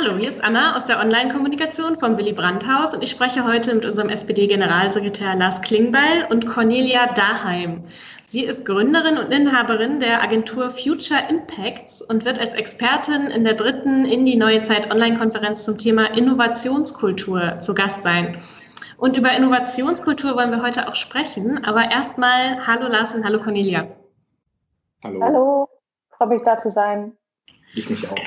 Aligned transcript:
Hallo, 0.00 0.16
hier 0.16 0.28
ist 0.28 0.44
Anna 0.44 0.76
aus 0.76 0.84
der 0.84 1.00
Online-Kommunikation 1.00 1.96
vom 1.96 2.16
Willy 2.16 2.32
Brandt-Haus 2.32 2.94
und 2.94 3.02
ich 3.02 3.10
spreche 3.10 3.44
heute 3.44 3.74
mit 3.74 3.84
unserem 3.84 4.10
SPD-Generalsekretär 4.10 5.34
Lars 5.34 5.60
Klingbeil 5.60 6.26
und 6.30 6.46
Cornelia 6.46 7.12
Daheim. 7.14 7.84
Sie 8.26 8.44
ist 8.44 8.64
Gründerin 8.64 9.18
und 9.18 9.32
Inhaberin 9.32 9.98
der 9.98 10.22
Agentur 10.22 10.70
Future 10.70 11.20
Impacts 11.28 12.00
und 12.00 12.24
wird 12.24 12.38
als 12.38 12.54
Expertin 12.54 13.26
in 13.26 13.44
der 13.44 13.54
dritten 13.54 14.04
In 14.04 14.24
die 14.24 14.36
neue 14.36 14.62
Zeit 14.62 14.92
Online-Konferenz 14.92 15.64
zum 15.64 15.78
Thema 15.78 16.16
Innovationskultur 16.16 17.60
zu 17.60 17.74
Gast 17.74 18.02
sein. 18.02 18.38
Und 18.98 19.16
über 19.16 19.32
Innovationskultur 19.32 20.36
wollen 20.36 20.50
wir 20.50 20.62
heute 20.62 20.88
auch 20.88 20.94
sprechen. 20.94 21.64
Aber 21.64 21.90
erstmal 21.90 22.66
Hallo 22.66 22.88
Lars 22.88 23.14
und 23.14 23.24
Hallo 23.24 23.40
Cornelia. 23.40 23.88
Hallo. 25.02 25.20
Hallo, 25.22 25.68
freue 26.10 26.28
mich 26.28 26.42
da 26.42 26.58
zu 26.58 26.70
sein. 26.70 27.16
Ich 27.74 27.88
mich 27.90 28.08
auch. 28.08 28.18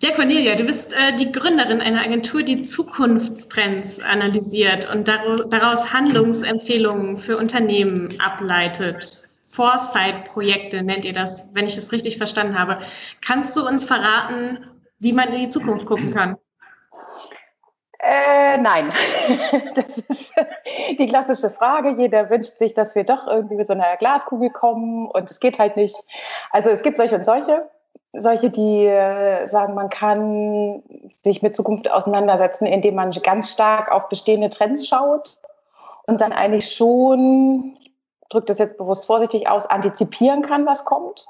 Ja, 0.00 0.12
Cornelia, 0.12 0.54
du 0.54 0.62
bist 0.64 0.92
äh, 0.92 1.16
die 1.16 1.32
Gründerin 1.32 1.80
einer 1.80 2.02
Agentur, 2.02 2.44
die 2.44 2.62
Zukunftstrends 2.62 3.98
analysiert 3.98 4.88
und 4.92 5.08
daraus 5.08 5.92
Handlungsempfehlungen 5.92 7.16
für 7.16 7.36
Unternehmen 7.36 8.20
ableitet. 8.20 9.28
Foresight-Projekte 9.42 10.84
nennt 10.84 11.04
ihr 11.04 11.12
das, 11.12 11.48
wenn 11.52 11.66
ich 11.66 11.76
es 11.76 11.90
richtig 11.90 12.16
verstanden 12.16 12.56
habe. 12.56 12.78
Kannst 13.20 13.56
du 13.56 13.66
uns 13.66 13.84
verraten, 13.84 14.58
wie 15.00 15.12
man 15.12 15.32
in 15.32 15.40
die 15.40 15.48
Zukunft 15.48 15.86
gucken 15.86 16.12
kann? 16.12 16.36
Nein, 18.58 18.92
das 19.74 19.98
ist 19.98 20.32
die 20.98 21.06
klassische 21.06 21.50
Frage. 21.50 21.96
Jeder 21.98 22.30
wünscht 22.30 22.58
sich, 22.58 22.74
dass 22.74 22.94
wir 22.94 23.04
doch 23.04 23.26
irgendwie 23.26 23.56
mit 23.56 23.66
so 23.66 23.72
einer 23.72 23.96
Glaskugel 23.96 24.50
kommen 24.50 25.06
und 25.06 25.30
es 25.30 25.40
geht 25.40 25.58
halt 25.58 25.76
nicht. 25.76 25.96
Also 26.50 26.70
es 26.70 26.82
gibt 26.82 26.96
solche 26.96 27.16
und 27.16 27.24
solche 27.24 27.68
solche, 28.12 28.50
die 28.50 28.86
äh, 28.86 29.46
sagen, 29.46 29.74
man 29.74 29.90
kann 29.90 30.82
sich 31.22 31.42
mit 31.42 31.54
Zukunft 31.54 31.90
auseinandersetzen, 31.90 32.66
indem 32.66 32.94
man 32.94 33.10
ganz 33.10 33.50
stark 33.50 33.90
auf 33.90 34.08
bestehende 34.08 34.50
Trends 34.50 34.86
schaut 34.86 35.38
und 36.06 36.20
dann 36.20 36.32
eigentlich 36.32 36.72
schon, 36.72 37.76
ich 37.80 37.92
drücke 38.30 38.46
das 38.46 38.58
jetzt 38.58 38.78
bewusst 38.78 39.06
vorsichtig 39.06 39.48
aus, 39.48 39.66
antizipieren 39.66 40.42
kann, 40.42 40.66
was 40.66 40.84
kommt. 40.84 41.26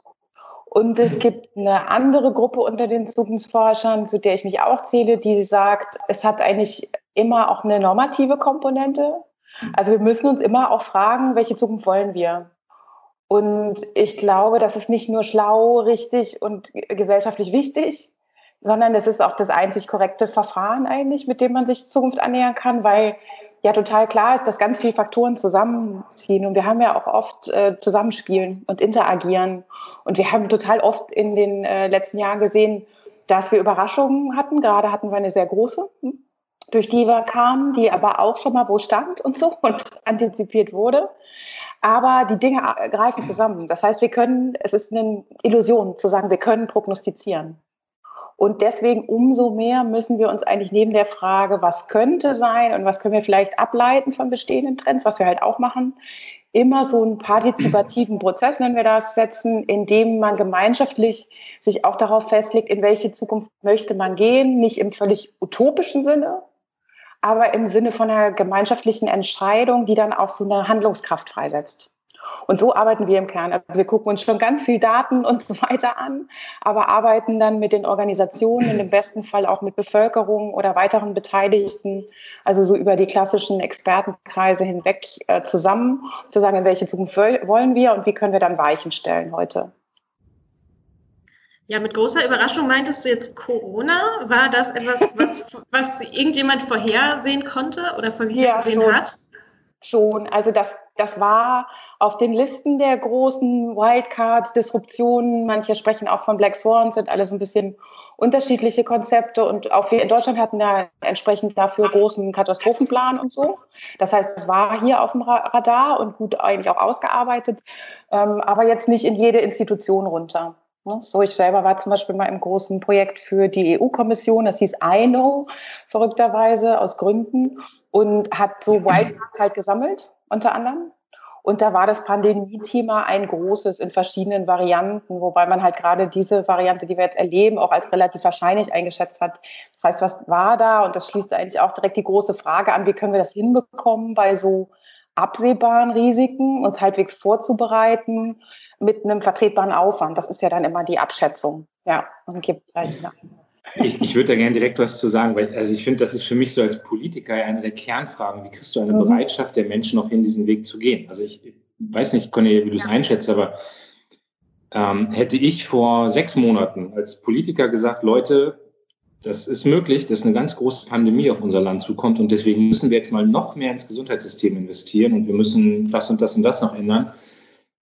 Und 0.67 0.99
es 0.99 1.19
gibt 1.19 1.57
eine 1.57 1.89
andere 1.89 2.33
Gruppe 2.33 2.61
unter 2.61 2.87
den 2.87 3.07
Zukunftsforschern, 3.07 4.07
zu 4.07 4.19
der 4.19 4.35
ich 4.35 4.45
mich 4.45 4.61
auch 4.61 4.83
zähle, 4.85 5.17
die 5.17 5.43
sagt, 5.43 5.97
es 6.09 6.25
hat 6.25 6.43
eigentlich 6.43 6.91
immer 7.15 7.51
auch 7.51 7.65
eine 7.65 7.81
normative 7.81 8.39
Komponente. 8.39 9.15
Mhm. 9.61 9.73
Also 9.77 9.93
wir 9.93 9.99
müssen 9.99 10.29
uns 10.29 10.41
immer 10.41 10.71
auch 10.71 10.83
fragen, 10.83 11.35
welche 11.35 11.57
Zukunft 11.57 11.87
wollen 11.87 12.15
wir? 12.15 12.51
Und 13.29 13.83
ich 13.95 14.17
glaube, 14.17 14.59
das 14.59 14.77
ist 14.77 14.89
nicht 14.89 15.09
nur 15.11 15.23
schlau, 15.23 15.81
richtig 15.81 16.41
und 16.41 16.73
gesellschaftlich 16.73 17.53
wichtig, 17.53 18.11
sondern 18.63 18.95
es 18.95 19.07
ist 19.07 19.21
auch 19.21 19.37
das 19.37 19.51
einzig 19.51 19.87
korrekte 19.87 20.27
Verfahren 20.27 20.87
eigentlich, 20.87 21.27
mit 21.27 21.41
dem 21.41 21.53
man 21.53 21.67
sich 21.67 21.91
Zukunft 21.91 22.21
annähern 22.21 22.55
kann, 22.55 22.85
weil 22.85 23.17
ja 23.63 23.73
total 23.73 24.07
klar 24.07 24.35
ist, 24.35 24.47
dass 24.47 24.59
ganz 24.59 24.79
viele 24.79 24.93
Faktoren 24.93 25.37
zusammenziehen 25.37 26.47
und 26.47 26.55
wir 26.55 26.65
haben 26.65 26.81
ja 26.81 26.97
auch 26.97 27.07
oft 27.07 27.49
äh, 27.49 27.77
zusammenspielen 27.81 28.65
und 28.67 28.81
interagieren 28.81 29.65
und 30.05 30.17
wir 30.17 30.33
haben 30.33 30.49
total 30.49 30.81
oft 30.81 31.11
in 31.13 31.37
den 31.37 31.65
äh, 31.65 31.89
letzten 31.89 32.19
Jahren 32.19 32.41
gesehen, 32.41 32.87
dass 33.27 33.53
wir 33.53 33.59
Überraschungen 33.59 34.37
hatten. 34.37 34.61
Gerade 34.61 34.91
hatten 34.91 35.11
wir 35.11 35.17
eine 35.17 35.31
sehr 35.31 35.47
große, 35.47 35.89
hm, 36.01 36.19
durch 36.71 36.89
die 36.89 37.07
wir 37.07 37.23
kamen, 37.23 37.73
die 37.75 37.91
aber 37.91 38.21
auch 38.21 38.37
schon 38.37 38.53
mal 38.53 38.69
wo 38.69 38.79
stand 38.79 39.21
und 39.21 39.39
so 39.39 39.57
und 39.63 39.83
antizipiert 40.05 40.73
wurde. 40.73 41.09
Aber 41.81 42.27
die 42.29 42.39
Dinge 42.39 42.61
greifen 42.91 43.23
zusammen. 43.25 43.69
Das 43.69 43.83
heißt, 43.83 44.01
wir 44.01 44.09
können, 44.09 44.55
es 44.61 44.73
ist 44.73 44.93
eine 44.93 45.25
Illusion 45.43 45.97
zu 45.99 46.09
sagen, 46.09 46.31
wir 46.31 46.39
können 46.39 46.67
prognostizieren. 46.67 47.57
Und 48.37 48.63
deswegen 48.63 49.05
umso 49.05 49.51
mehr 49.51 49.83
müssen 49.85 50.19
wir 50.19 50.29
uns 50.29 50.45
eigentlich 50.45 50.71
neben 50.71 50.93
der 50.93 51.07
Frage, 51.07 51.61
was 51.61 51.89
könnte 51.89 52.37
sein 52.37 52.73
und 52.73 52.85
was 52.85 53.01
können 53.01 53.15
wir 53.15 53.23
vielleicht 53.23 53.59
ableiten 53.59 54.13
von 54.13 54.31
bestehenden 54.31 54.77
Trends, 54.77 55.05
was 55.05 55.19
wir 55.19 55.27
halt 55.27 55.43
auch 55.43 55.59
machen, 55.59 55.95
immer 56.53 56.85
so 56.85 57.03
einen 57.03 57.19
partizipativen 57.19 58.19
Prozess, 58.21 58.61
nennen 58.61 58.77
wir 58.77 58.85
das, 58.85 59.15
setzen, 59.15 59.65
in 59.65 59.87
dem 59.87 60.19
man 60.19 60.37
gemeinschaftlich 60.37 61.29
sich 61.61 61.85
auch 61.85 61.97
darauf 61.97 62.29
festlegt, 62.29 62.69
in 62.69 62.81
welche 62.81 63.13
Zukunft 63.13 63.51
möchte 63.63 63.95
man 63.95 64.15
gehen, 64.15 64.61
nicht 64.61 64.79
im 64.79 64.93
völlig 64.93 65.35
utopischen 65.41 66.05
Sinne, 66.05 66.43
aber 67.21 67.55
im 67.55 67.69
Sinne 67.69 67.93
von 67.93 68.11
einer 68.11 68.33
gemeinschaftlichen 68.33 69.09
Entscheidung, 69.09 69.87
die 69.87 69.95
dann 69.95 70.13
auch 70.13 70.29
so 70.29 70.45
eine 70.45 70.69
Handlungskraft 70.69 71.31
freisetzt. 71.31 71.93
Und 72.47 72.59
so 72.59 72.75
arbeiten 72.75 73.07
wir 73.07 73.19
im 73.19 73.27
Kern. 73.27 73.53
Also 73.53 73.65
wir 73.75 73.85
gucken 73.85 74.11
uns 74.11 74.23
schon 74.23 74.39
ganz 74.39 74.65
viel 74.65 74.79
Daten 74.79 75.25
und 75.25 75.43
so 75.43 75.55
weiter 75.63 75.99
an, 75.99 76.29
aber 76.61 76.89
arbeiten 76.89 77.39
dann 77.41 77.59
mit 77.59 77.73
den 77.73 77.87
Organisationen, 77.87 78.81
im 78.81 78.91
besten 78.91 79.23
Fall 79.23 79.47
auch 79.47 79.63
mit 79.63 79.77
Bevölkerung 79.77 80.53
oder 80.53 80.75
weiteren 80.75 81.15
Beteiligten, 81.15 82.05
also 82.45 82.65
so 82.65 82.77
über 82.77 82.97
die 82.97 83.07
klassischen 83.07 83.61
Expertenkreise 83.61 84.65
hinweg 84.65 85.07
äh, 85.27 85.43
zusammen, 85.45 86.05
zu 86.31 86.41
sagen, 86.41 86.57
in 86.57 86.65
welche 86.65 86.87
Zukunft 86.87 87.17
wollen 87.17 87.75
wir 87.75 87.93
und 87.93 88.07
wie 88.07 88.15
können 88.15 88.33
wir 88.33 88.41
dann 88.41 88.59
Weichen 88.59 88.91
stellen 88.91 89.35
heute. 89.35 89.73
Ja, 91.71 91.81
mit 91.81 91.93
großer 91.93 92.25
Überraschung 92.25 92.67
meintest 92.67 93.05
du 93.05 93.11
jetzt 93.11 93.37
Corona. 93.37 94.01
War 94.25 94.49
das 94.49 94.71
etwas, 94.71 95.03
was, 95.19 95.63
was 95.71 96.01
irgendjemand 96.01 96.63
vorhersehen 96.63 97.45
konnte 97.45 97.95
oder 97.99 98.11
vorhergesehen 98.11 98.81
ja, 98.81 98.93
hat? 98.95 99.19
Schon. 99.83 100.27
Also 100.29 100.51
das, 100.51 100.75
das 100.97 101.21
war 101.21 101.69
auf 101.99 102.17
den 102.17 102.33
Listen 102.33 102.79
der 102.79 102.97
großen 102.97 103.77
Wildcards, 103.77 104.55
Disruptionen. 104.55 105.45
Manche 105.45 105.75
sprechen 105.75 106.09
auch 106.09 106.25
von 106.25 106.39
Black 106.39 106.57
Swan, 106.57 106.93
sind 106.93 107.11
alles 107.11 107.33
ein 107.33 107.39
bisschen 107.39 107.77
unterschiedliche 108.17 108.83
Konzepte. 108.83 109.45
Und 109.45 109.71
auch 109.71 109.91
wir 109.91 110.01
in 110.01 110.09
Deutschland 110.09 110.39
hatten 110.39 110.59
ja 110.61 110.89
entsprechend 111.03 111.59
dafür 111.59 111.91
großen 111.91 112.33
Katastrophenplan 112.33 113.21
und 113.21 113.35
so. 113.35 113.57
Das 113.99 114.15
heißt, 114.15 114.39
es 114.39 114.49
war 114.49 114.81
hier 114.81 115.03
auf 115.03 115.13
dem 115.13 115.21
Radar 115.21 116.01
und 116.01 116.17
gut 116.17 116.41
eigentlich 116.41 116.71
auch 116.71 116.79
ausgearbeitet, 116.79 117.63
ähm, 118.11 118.41
aber 118.41 118.67
jetzt 118.67 118.89
nicht 118.89 119.05
in 119.05 119.17
jede 119.17 119.39
Institution 119.39 120.07
runter. 120.07 120.55
Ne? 120.85 120.99
So, 121.01 121.23
ich 121.23 121.31
selber 121.31 121.65
war 121.65 121.79
zum 121.79 121.91
Beispiel 121.91 122.15
mal 122.15 122.27
im 122.27 122.41
großen 122.41 122.81
Projekt 122.81 123.19
für 123.19 123.49
die 123.49 123.79
EU-Kommission, 123.79 124.45
das 124.45 124.59
hieß 124.59 124.75
I 124.83 125.07
know, 125.07 125.47
verrückterweise 125.87 126.81
aus 126.81 126.97
Gründen, 126.97 127.59
und 127.91 128.31
hat 128.31 128.65
so 128.65 128.85
Wildcards 128.85 129.39
halt 129.39 129.55
gesammelt, 129.55 130.13
unter 130.29 130.55
anderem. 130.55 130.93
Und 131.43 131.63
da 131.63 131.73
war 131.73 131.87
das 131.87 132.05
Pandemie-Thema 132.05 133.05
ein 133.05 133.27
großes 133.27 133.79
in 133.79 133.91
verschiedenen 133.91 134.47
Varianten, 134.47 135.21
wobei 135.21 135.47
man 135.47 135.63
halt 135.63 135.77
gerade 135.77 136.07
diese 136.07 136.47
Variante, 136.47 136.87
die 136.87 136.99
wir 136.99 137.05
jetzt 137.05 137.17
erleben, 137.17 137.59
auch 137.59 137.71
als 137.71 137.91
relativ 137.91 138.23
wahrscheinlich 138.25 138.73
eingeschätzt 138.75 139.23
hat. 139.23 139.41
Das 139.75 139.85
heißt, 139.85 140.03
was 140.03 140.29
war 140.29 140.59
da? 140.59 140.85
Und 140.85 140.95
das 140.95 141.09
schließt 141.09 141.33
eigentlich 141.33 141.61
auch 141.61 141.73
direkt 141.73 141.97
die 141.97 142.05
große 142.05 142.35
Frage 142.35 142.75
an, 142.75 142.85
wie 142.85 142.93
können 142.93 143.15
wir 143.15 143.19
das 143.19 143.33
hinbekommen 143.33 144.15
bei 144.15 144.37
so 144.37 144.69
absehbaren 145.19 145.91
Risiken, 145.91 146.65
uns 146.65 146.81
halbwegs 146.81 147.15
vorzubereiten 147.15 148.37
mit 148.79 149.05
einem 149.05 149.21
vertretbaren 149.21 149.73
Aufwand. 149.73 150.17
Das 150.17 150.29
ist 150.29 150.41
ja 150.43 150.49
dann 150.49 150.65
immer 150.65 150.85
die 150.85 150.99
Abschätzung. 150.99 151.67
Ja, 151.85 152.07
und 152.27 152.41
gibt 152.41 152.73
gleich 152.73 153.03
nach. 153.03 153.15
Ich, 153.75 154.01
ich 154.01 154.15
würde 154.15 154.29
da 154.29 154.35
gerne 154.37 154.53
direkt 154.53 154.79
was 154.79 154.99
zu 154.99 155.09
sagen, 155.09 155.37
weil 155.37 155.55
also 155.55 155.75
ich 155.75 155.85
finde, 155.85 155.99
das 155.99 156.15
ist 156.15 156.25
für 156.25 156.35
mich 156.35 156.55
so 156.55 156.63
als 156.63 156.83
Politiker 156.83 157.35
eine 157.35 157.61
der 157.61 157.73
Kernfragen. 157.73 158.45
Wie 158.45 158.51
kriegst 158.51 158.75
du 158.75 158.81
eine 158.81 158.95
mhm. 158.95 159.01
Bereitschaft 159.01 159.57
der 159.57 159.67
Menschen 159.67 159.97
noch 159.97 160.09
hin, 160.09 160.23
diesen 160.23 160.47
Weg 160.47 160.67
zu 160.67 160.79
gehen? 160.79 161.09
Also 161.09 161.23
ich 161.23 161.43
weiß 161.79 162.15
nicht, 162.15 162.31
Cornelia, 162.31 162.65
wie 162.65 162.71
du 162.71 162.77
es 162.77 162.85
ja. 162.85 162.91
einschätzt, 162.91 163.29
aber 163.29 163.55
ähm, 164.73 165.11
hätte 165.11 165.37
ich 165.37 165.67
vor 165.67 166.11
sechs 166.11 166.37
Monaten 166.37 166.93
als 166.95 167.21
Politiker 167.21 167.69
gesagt, 167.69 168.03
Leute, 168.03 168.59
das 169.23 169.49
ist 169.49 169.65
möglich, 169.65 170.07
dass 170.07 170.23
eine 170.23 170.33
ganz 170.33 170.57
große 170.57 170.87
Pandemie 170.89 171.31
auf 171.31 171.41
unser 171.41 171.61
Land 171.61 171.83
zukommt 171.83 172.21
und 172.21 172.31
deswegen 172.31 172.69
müssen 172.69 172.91
wir 172.91 172.99
jetzt 172.99 173.13
mal 173.13 173.27
noch 173.27 173.57
mehr 173.57 173.73
ins 173.73 173.89
Gesundheitssystem 173.89 174.57
investieren 174.57 175.13
und 175.13 175.27
wir 175.27 175.35
müssen 175.35 175.91
das 175.91 176.09
und 176.11 176.23
das 176.23 176.37
und 176.37 176.45
das 176.45 176.63
noch 176.63 176.75
ändern. 176.75 177.13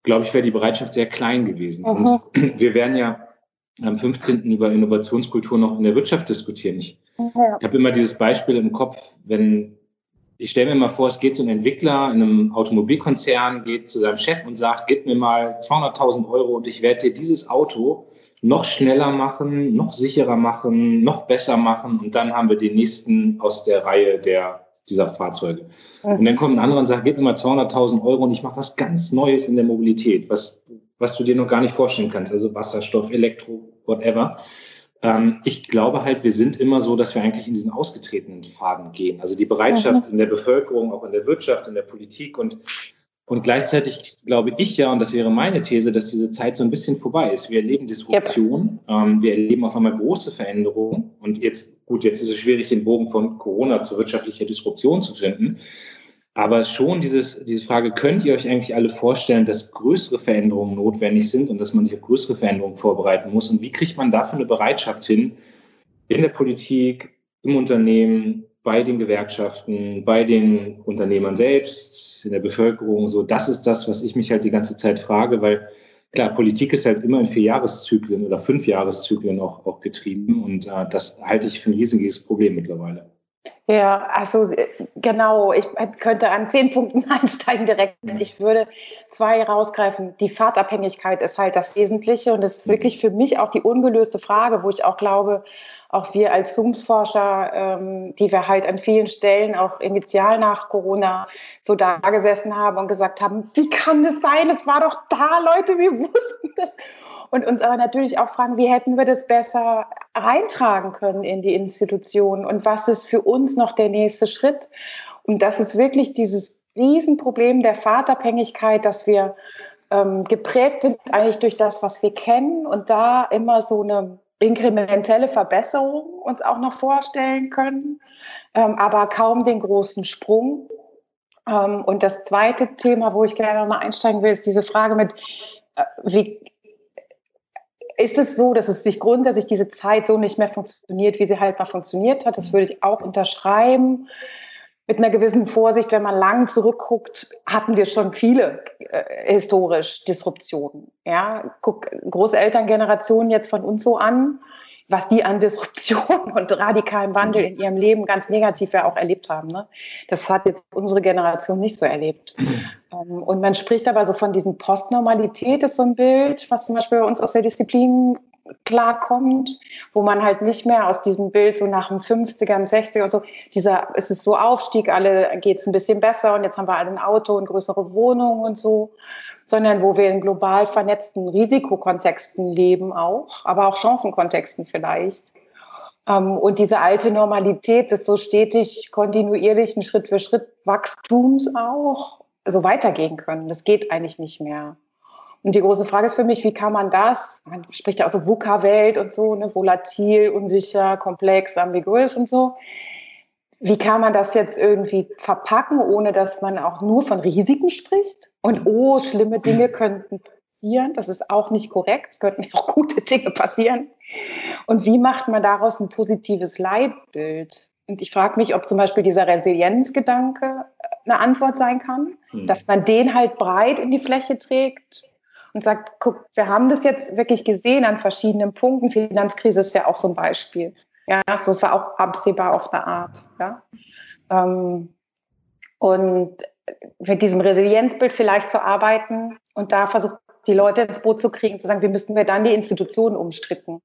Glaube 0.02 0.24
ich, 0.24 0.32
wäre 0.32 0.44
die 0.44 0.50
Bereitschaft 0.50 0.94
sehr 0.94 1.06
klein 1.06 1.44
gewesen. 1.44 1.82
Mhm. 1.82 1.88
Und 1.88 2.20
wir 2.58 2.74
werden 2.74 2.96
ja 2.96 3.28
am 3.82 3.98
15. 3.98 4.50
über 4.50 4.72
Innovationskultur 4.72 5.58
noch 5.58 5.76
in 5.76 5.84
der 5.84 5.94
Wirtschaft 5.94 6.28
diskutieren. 6.28 6.78
Ich, 6.78 6.98
ja. 7.18 7.58
ich 7.58 7.64
habe 7.64 7.76
immer 7.76 7.90
dieses 7.90 8.16
Beispiel 8.16 8.56
im 8.56 8.72
Kopf, 8.72 9.16
wenn 9.24 9.76
ich 10.38 10.50
stelle 10.50 10.74
mir 10.74 10.80
mal 10.80 10.88
vor, 10.88 11.08
es 11.08 11.18
geht 11.18 11.36
so 11.36 11.42
ein 11.42 11.48
Entwickler 11.48 12.12
in 12.12 12.22
einem 12.22 12.54
Automobilkonzern, 12.54 13.64
geht 13.64 13.88
zu 13.88 14.00
seinem 14.00 14.18
Chef 14.18 14.46
und 14.46 14.56
sagt, 14.56 14.86
gib 14.86 15.06
mir 15.06 15.14
mal 15.14 15.60
200.000 15.60 16.28
Euro 16.28 16.56
und 16.56 16.66
ich 16.66 16.82
werde 16.82 17.08
dir 17.08 17.14
dieses 17.14 17.48
Auto 17.48 18.06
noch 18.42 18.64
schneller 18.64 19.10
machen, 19.10 19.74
noch 19.74 19.92
sicherer 19.92 20.36
machen, 20.36 21.02
noch 21.02 21.26
besser 21.26 21.56
machen 21.56 21.98
und 22.00 22.14
dann 22.14 22.32
haben 22.32 22.48
wir 22.48 22.56
den 22.56 22.74
nächsten 22.74 23.40
aus 23.40 23.64
der 23.64 23.84
Reihe 23.84 24.18
der, 24.18 24.66
dieser 24.88 25.08
Fahrzeuge. 25.08 25.66
Und 26.02 26.24
dann 26.24 26.36
kommt 26.36 26.56
ein 26.56 26.58
anderer 26.60 26.80
und 26.80 26.86
sagt, 26.86 27.04
gib 27.04 27.16
mir 27.16 27.22
mal 27.22 27.34
200.000 27.34 28.02
Euro 28.02 28.24
und 28.24 28.32
ich 28.32 28.42
mache 28.42 28.56
was 28.56 28.76
ganz 28.76 29.12
Neues 29.12 29.48
in 29.48 29.56
der 29.56 29.64
Mobilität, 29.64 30.28
was, 30.28 30.62
was 30.98 31.16
du 31.16 31.24
dir 31.24 31.34
noch 31.34 31.48
gar 31.48 31.60
nicht 31.60 31.74
vorstellen 31.74 32.10
kannst, 32.10 32.32
also 32.32 32.54
Wasserstoff, 32.54 33.10
Elektro, 33.10 33.72
whatever. 33.86 34.36
Ähm, 35.02 35.40
ich 35.44 35.68
glaube 35.68 36.04
halt, 36.04 36.24
wir 36.24 36.32
sind 36.32 36.60
immer 36.60 36.80
so, 36.80 36.96
dass 36.96 37.14
wir 37.14 37.22
eigentlich 37.22 37.46
in 37.46 37.54
diesen 37.54 37.70
ausgetretenen 37.70 38.44
Faden 38.44 38.92
gehen. 38.92 39.20
Also 39.20 39.36
die 39.36 39.46
Bereitschaft 39.46 40.06
mhm. 40.06 40.12
in 40.12 40.18
der 40.18 40.26
Bevölkerung, 40.26 40.92
auch 40.92 41.04
in 41.04 41.12
der 41.12 41.26
Wirtschaft, 41.26 41.68
in 41.68 41.74
der 41.74 41.82
Politik 41.82 42.38
und 42.38 42.58
Und 43.26 43.42
gleichzeitig 43.42 44.16
glaube 44.24 44.52
ich 44.56 44.76
ja, 44.76 44.92
und 44.92 45.00
das 45.00 45.12
wäre 45.12 45.30
meine 45.30 45.60
These, 45.60 45.90
dass 45.90 46.10
diese 46.10 46.30
Zeit 46.30 46.56
so 46.56 46.62
ein 46.62 46.70
bisschen 46.70 46.96
vorbei 46.96 47.32
ist. 47.32 47.50
Wir 47.50 47.60
erleben 47.60 47.88
Disruption, 47.88 48.78
yep. 48.88 48.88
ähm, 48.88 49.20
wir 49.20 49.32
erleben 49.32 49.64
auf 49.64 49.74
einmal 49.74 49.96
große 49.96 50.30
Veränderungen. 50.30 51.10
Und 51.18 51.42
jetzt, 51.42 51.74
gut, 51.86 52.04
jetzt 52.04 52.22
ist 52.22 52.30
es 52.30 52.36
schwierig, 52.36 52.68
den 52.68 52.84
Bogen 52.84 53.10
von 53.10 53.36
Corona 53.38 53.82
zu 53.82 53.98
wirtschaftlicher 53.98 54.44
Disruption 54.44 55.02
zu 55.02 55.14
finden. 55.16 55.56
Aber 56.34 56.64
schon 56.64 57.00
dieses, 57.00 57.44
diese 57.44 57.66
Frage, 57.66 57.90
könnt 57.90 58.24
ihr 58.24 58.34
euch 58.34 58.48
eigentlich 58.48 58.76
alle 58.76 58.90
vorstellen, 58.90 59.44
dass 59.44 59.72
größere 59.72 60.20
Veränderungen 60.20 60.76
notwendig 60.76 61.28
sind 61.28 61.50
und 61.50 61.58
dass 61.58 61.74
man 61.74 61.84
sich 61.84 61.94
auf 61.94 62.02
größere 62.02 62.36
Veränderungen 62.36 62.76
vorbereiten 62.76 63.32
muss? 63.32 63.50
Und 63.50 63.60
wie 63.60 63.72
kriegt 63.72 63.96
man 63.96 64.12
dafür 64.12 64.34
eine 64.34 64.46
Bereitschaft 64.46 65.04
hin, 65.04 65.32
in 66.06 66.22
der 66.22 66.28
Politik, 66.28 67.10
im 67.42 67.56
Unternehmen, 67.56 68.45
bei 68.66 68.82
den 68.82 68.98
Gewerkschaften, 68.98 70.04
bei 70.04 70.24
den 70.24 70.80
Unternehmern 70.80 71.36
selbst, 71.36 72.24
in 72.24 72.32
der 72.32 72.40
Bevölkerung. 72.40 73.06
So, 73.06 73.22
das 73.22 73.48
ist 73.48 73.62
das, 73.62 73.88
was 73.88 74.02
ich 74.02 74.16
mich 74.16 74.32
halt 74.32 74.42
die 74.42 74.50
ganze 74.50 74.74
Zeit 74.74 74.98
frage, 74.98 75.40
weil 75.40 75.68
klar, 76.10 76.34
Politik 76.34 76.72
ist 76.72 76.84
halt 76.84 77.04
immer 77.04 77.20
in 77.20 77.26
vier 77.26 77.44
Jahreszyklen 77.44 78.26
oder 78.26 78.40
fünf 78.40 78.66
Jahreszyklen 78.66 79.38
auch, 79.38 79.64
auch 79.66 79.80
getrieben 79.80 80.42
und 80.42 80.66
äh, 80.66 80.84
das 80.90 81.16
halte 81.22 81.46
ich 81.46 81.60
für 81.60 81.70
ein 81.70 81.74
riesiges 81.74 82.18
Problem 82.18 82.56
mittlerweile. 82.56 83.08
Ja, 83.68 84.08
also 84.12 84.50
äh, 84.50 84.66
genau, 84.96 85.52
ich 85.52 85.66
könnte 86.00 86.30
an 86.30 86.48
zehn 86.48 86.70
Punkten 86.70 87.04
einsteigen 87.10 87.66
direkt. 87.66 87.96
Ich 88.18 88.40
würde 88.40 88.66
zwei 89.10 89.42
rausgreifen. 89.42 90.16
Die 90.18 90.28
Fahrtabhängigkeit 90.28 91.22
ist 91.22 91.38
halt 91.38 91.54
das 91.54 91.76
Wesentliche 91.76 92.32
und 92.32 92.42
das 92.42 92.58
ist 92.58 92.68
wirklich 92.68 93.00
für 93.00 93.10
mich 93.10 93.38
auch 93.38 93.50
die 93.50 93.62
ungelöste 93.62 94.18
Frage, 94.18 94.62
wo 94.62 94.70
ich 94.70 94.84
auch 94.84 94.96
glaube, 94.96 95.44
auch 95.88 96.14
wir 96.14 96.32
als 96.32 96.54
Zoom-Forscher, 96.54 97.52
ähm, 97.54 98.16
die 98.16 98.30
wir 98.32 98.48
halt 98.48 98.66
an 98.66 98.78
vielen 98.78 99.06
Stellen 99.06 99.54
auch 99.54 99.80
initial 99.80 100.38
nach 100.38 100.68
Corona 100.68 101.28
so 101.62 101.74
da 101.74 101.98
gesessen 101.98 102.56
haben 102.56 102.76
und 102.76 102.88
gesagt 102.88 103.20
haben, 103.20 103.50
wie 103.54 103.68
kann 103.70 104.02
das 104.02 104.20
sein? 104.20 104.50
Es 104.50 104.66
war 104.66 104.80
doch 104.80 105.02
da, 105.08 105.38
Leute, 105.38 105.78
wir 105.78 105.92
wussten 105.98 106.50
das. 106.56 106.76
Und 107.30 107.44
uns 107.44 107.60
aber 107.60 107.76
natürlich 107.76 108.18
auch 108.18 108.28
fragen, 108.28 108.56
wie 108.56 108.68
hätten 108.68 108.96
wir 108.96 109.04
das 109.04 109.26
besser 109.26 109.86
reintragen 110.14 110.92
können 110.92 111.24
in 111.24 111.42
die 111.42 111.54
Institutionen 111.54 112.46
und 112.46 112.64
was 112.64 112.86
ist 112.88 113.06
für 113.06 113.20
uns 113.20 113.56
noch 113.56 113.72
der 113.72 113.88
nächste 113.88 114.26
Schritt? 114.26 114.68
Und 115.24 115.42
das 115.42 115.58
ist 115.58 115.76
wirklich 115.76 116.14
dieses 116.14 116.56
Riesenproblem 116.76 117.62
der 117.62 117.74
Fahrtabhängigkeit, 117.74 118.84
dass 118.84 119.06
wir 119.06 119.34
ähm, 119.90 120.24
geprägt 120.24 120.82
sind 120.82 120.98
eigentlich 121.10 121.38
durch 121.38 121.56
das, 121.56 121.82
was 121.82 122.02
wir 122.02 122.14
kennen 122.14 122.66
und 122.66 122.90
da 122.90 123.24
immer 123.24 123.62
so 123.62 123.82
eine 123.82 124.18
inkrementelle 124.38 125.28
Verbesserung 125.28 126.20
uns 126.20 126.42
auch 126.42 126.58
noch 126.58 126.74
vorstellen 126.74 127.50
können, 127.50 128.00
ähm, 128.54 128.78
aber 128.78 129.08
kaum 129.08 129.44
den 129.44 129.60
großen 129.60 130.04
Sprung. 130.04 130.68
Ähm, 131.48 131.82
und 131.84 132.02
das 132.02 132.24
zweite 132.24 132.76
Thema, 132.76 133.14
wo 133.14 133.24
ich 133.24 133.34
gerne 133.34 133.60
noch 133.60 133.68
mal 133.68 133.78
einsteigen 133.78 134.22
will, 134.22 134.32
ist 134.32 134.46
diese 134.46 134.62
Frage 134.62 134.94
mit, 134.94 135.14
äh, 135.76 135.84
wie 136.04 136.40
ist 137.98 138.18
es 138.18 138.36
so, 138.36 138.52
dass 138.52 138.68
es 138.68 138.82
sich 138.82 139.00
grundsätzlich 139.00 139.46
diese 139.46 139.68
Zeit 139.68 140.06
so 140.06 140.18
nicht 140.18 140.38
mehr 140.38 140.48
funktioniert, 140.48 141.18
wie 141.18 141.26
sie 141.26 141.40
halt 141.40 141.58
mal 141.58 141.64
funktioniert 141.64 142.26
hat? 142.26 142.36
Das 142.36 142.52
würde 142.52 142.66
ich 142.66 142.82
auch 142.82 143.00
unterschreiben 143.00 144.08
mit 144.86 144.98
einer 144.98 145.10
gewissen 145.10 145.46
Vorsicht, 145.46 145.90
wenn 145.92 146.02
man 146.02 146.14
lang 146.14 146.48
zurückguckt, 146.48 147.28
hatten 147.44 147.76
wir 147.76 147.86
schon 147.86 148.12
viele 148.12 148.64
äh, 148.78 149.32
historisch 149.32 150.04
Disruptionen. 150.04 150.90
Ja, 151.04 151.56
guck 151.60 151.90
Großelterngenerationen 152.08 153.30
jetzt 153.30 153.50
von 153.50 153.62
uns 153.62 153.82
so 153.82 153.96
an, 153.96 154.38
was 154.88 155.08
die 155.08 155.24
an 155.24 155.40
Disruption 155.40 156.32
und 156.34 156.52
radikalem 156.52 157.14
Wandel 157.14 157.44
in 157.44 157.58
ihrem 157.58 157.76
Leben 157.76 158.04
ganz 158.04 158.28
negativ 158.28 158.72
ja 158.72 158.84
auch 158.84 158.96
erlebt 158.96 159.28
haben. 159.28 159.48
Ne? 159.48 159.66
Das 160.08 160.28
hat 160.28 160.46
jetzt 160.46 160.64
unsere 160.72 161.00
Generation 161.00 161.58
nicht 161.58 161.78
so 161.78 161.86
erlebt. 161.86 162.36
Ähm, 162.38 163.22
und 163.22 163.40
man 163.40 163.54
spricht 163.54 163.88
aber 163.88 164.06
so 164.06 164.12
von 164.12 164.32
diesem 164.32 164.56
Postnormalität, 164.56 165.64
ist 165.64 165.76
so 165.76 165.82
ein 165.82 165.96
Bild, 165.96 166.48
was 166.50 166.66
zum 166.66 166.76
Beispiel 166.76 167.00
bei 167.00 167.04
uns 167.04 167.20
aus 167.20 167.32
der 167.32 167.42
Disziplin 167.42 168.18
klarkommt, 168.64 169.58
wo 169.92 170.02
man 170.02 170.22
halt 170.22 170.42
nicht 170.42 170.66
mehr 170.66 170.88
aus 170.88 171.02
diesem 171.02 171.30
Bild 171.30 171.58
so 171.58 171.66
nach 171.66 171.88
den 171.88 172.00
50ern, 172.00 172.68
60er 172.68 173.08
so, 173.08 173.22
dieser, 173.54 173.88
es 173.94 174.10
ist 174.10 174.22
so 174.22 174.36
Aufstieg, 174.36 174.88
alle 174.88 175.38
geht 175.40 175.60
es 175.60 175.66
ein 175.66 175.72
bisschen 175.72 176.00
besser 176.00 176.34
und 176.34 176.44
jetzt 176.44 176.58
haben 176.58 176.68
wir 176.68 176.76
alle 176.76 176.90
ein 176.90 176.98
Auto 176.98 177.36
und 177.36 177.46
größere 177.46 177.92
Wohnungen 177.92 178.44
und 178.44 178.58
so, 178.58 178.92
sondern 179.46 179.82
wo 179.82 179.96
wir 179.96 180.10
in 180.10 180.20
global 180.20 180.66
vernetzten 180.66 181.28
Risikokontexten 181.28 182.48
leben 182.48 182.92
auch, 182.92 183.44
aber 183.44 183.68
auch 183.68 183.76
Chancenkontexten 183.76 184.66
vielleicht. 184.66 185.32
Ähm, 186.08 186.38
und 186.38 186.58
diese 186.58 186.80
alte 186.80 187.10
Normalität 187.10 187.92
des 187.92 188.04
so 188.04 188.16
stetig, 188.16 188.90
kontinuierlichen 188.92 189.82
Schritt 189.82 190.08
für 190.08 190.18
Schritt 190.18 190.48
Wachstums 190.64 191.54
auch, 191.54 192.20
also 192.44 192.62
weitergehen 192.62 193.16
können. 193.16 193.48
Das 193.48 193.64
geht 193.64 193.90
eigentlich 193.90 194.18
nicht 194.18 194.40
mehr. 194.40 194.76
Und 195.46 195.54
die 195.54 195.60
große 195.60 195.84
Frage 195.84 196.06
ist 196.06 196.16
für 196.16 196.24
mich, 196.24 196.42
wie 196.42 196.52
kann 196.52 196.72
man 196.72 196.90
das, 196.90 197.40
man 197.44 197.62
spricht 197.70 198.00
ja 198.00 198.06
auch 198.06 198.10
so 198.10 198.26
VUCA-Welt 198.26 198.98
und 198.98 199.14
so, 199.14 199.36
ne, 199.36 199.54
volatil, 199.54 200.30
unsicher, 200.30 200.96
komplex, 200.96 201.56
ambiguös 201.56 202.16
und 202.16 202.28
so. 202.28 202.56
Wie 203.60 203.78
kann 203.78 204.00
man 204.00 204.12
das 204.12 204.34
jetzt 204.34 204.58
irgendwie 204.58 205.08
verpacken, 205.18 205.78
ohne 205.78 206.12
dass 206.12 206.42
man 206.42 206.58
auch 206.58 206.82
nur 206.82 207.02
von 207.02 207.20
Risiken 207.20 207.70
spricht? 207.70 208.32
Und 208.40 208.66
oh, 208.66 208.98
schlimme 208.98 209.38
Dinge 209.38 209.68
könnten 209.68 210.18
passieren. 210.18 210.94
Das 210.94 211.08
ist 211.08 211.30
auch 211.30 211.52
nicht 211.52 211.70
korrekt. 211.70 212.14
Es 212.14 212.18
könnten 212.18 212.48
auch 212.52 212.74
gute 212.74 213.00
Dinge 213.02 213.30
passieren. 213.30 213.86
Und 214.66 214.84
wie 214.84 214.98
macht 214.98 215.28
man 215.28 215.44
daraus 215.44 215.78
ein 215.78 215.90
positives 215.90 216.58
Leitbild? 216.58 217.68
Und 217.86 218.02
ich 218.02 218.10
frage 218.10 218.34
mich, 218.36 218.56
ob 218.56 218.68
zum 218.68 218.78
Beispiel 218.78 219.04
dieser 219.04 219.28
Resilienzgedanke 219.28 220.64
eine 221.04 221.20
Antwort 221.20 221.56
sein 221.56 221.78
kann, 221.78 222.18
hm. 222.30 222.48
dass 222.48 222.66
man 222.66 222.84
den 222.84 223.14
halt 223.14 223.38
breit 223.38 223.78
in 223.78 223.92
die 223.92 224.00
Fläche 224.00 224.38
trägt 224.38 225.04
und 225.56 225.64
sagt, 225.64 225.92
guck, 226.00 226.26
wir 226.34 226.46
haben 226.46 226.68
das 226.68 226.84
jetzt 226.84 227.16
wirklich 227.16 227.44
gesehen 227.44 227.84
an 227.84 227.96
verschiedenen 227.96 228.52
Punkten. 228.52 228.90
Finanzkrise 228.90 229.60
ist 229.60 229.74
ja 229.74 229.86
auch 229.86 229.96
so 229.96 230.08
ein 230.08 230.14
Beispiel. 230.14 230.74
Ja, 231.06 231.22
so 231.38 231.50
es 231.50 231.62
war 231.62 231.72
auch 231.72 231.98
absehbar 231.98 232.54
auf 232.54 232.72
eine 232.72 232.86
Art. 232.86 233.24
Ja. 233.40 233.62
Ähm, 234.30 234.94
und 235.78 236.36
mit 236.98 237.22
diesem 237.22 237.40
Resilienzbild 237.40 238.12
vielleicht 238.12 238.50
zu 238.50 238.62
arbeiten 238.62 239.38
und 239.54 239.72
da 239.72 239.86
versucht, 239.86 240.18
die 240.46 240.54
Leute 240.54 240.82
ins 240.82 241.00
Boot 241.00 241.20
zu 241.20 241.30
kriegen, 241.30 241.58
zu 241.58 241.66
sagen, 241.66 241.82
wie 241.82 241.88
müssten 241.88 242.14
wir 242.14 242.24
dann 242.24 242.44
die 242.44 242.54
Institutionen 242.54 243.16
umstricken. 243.16 243.80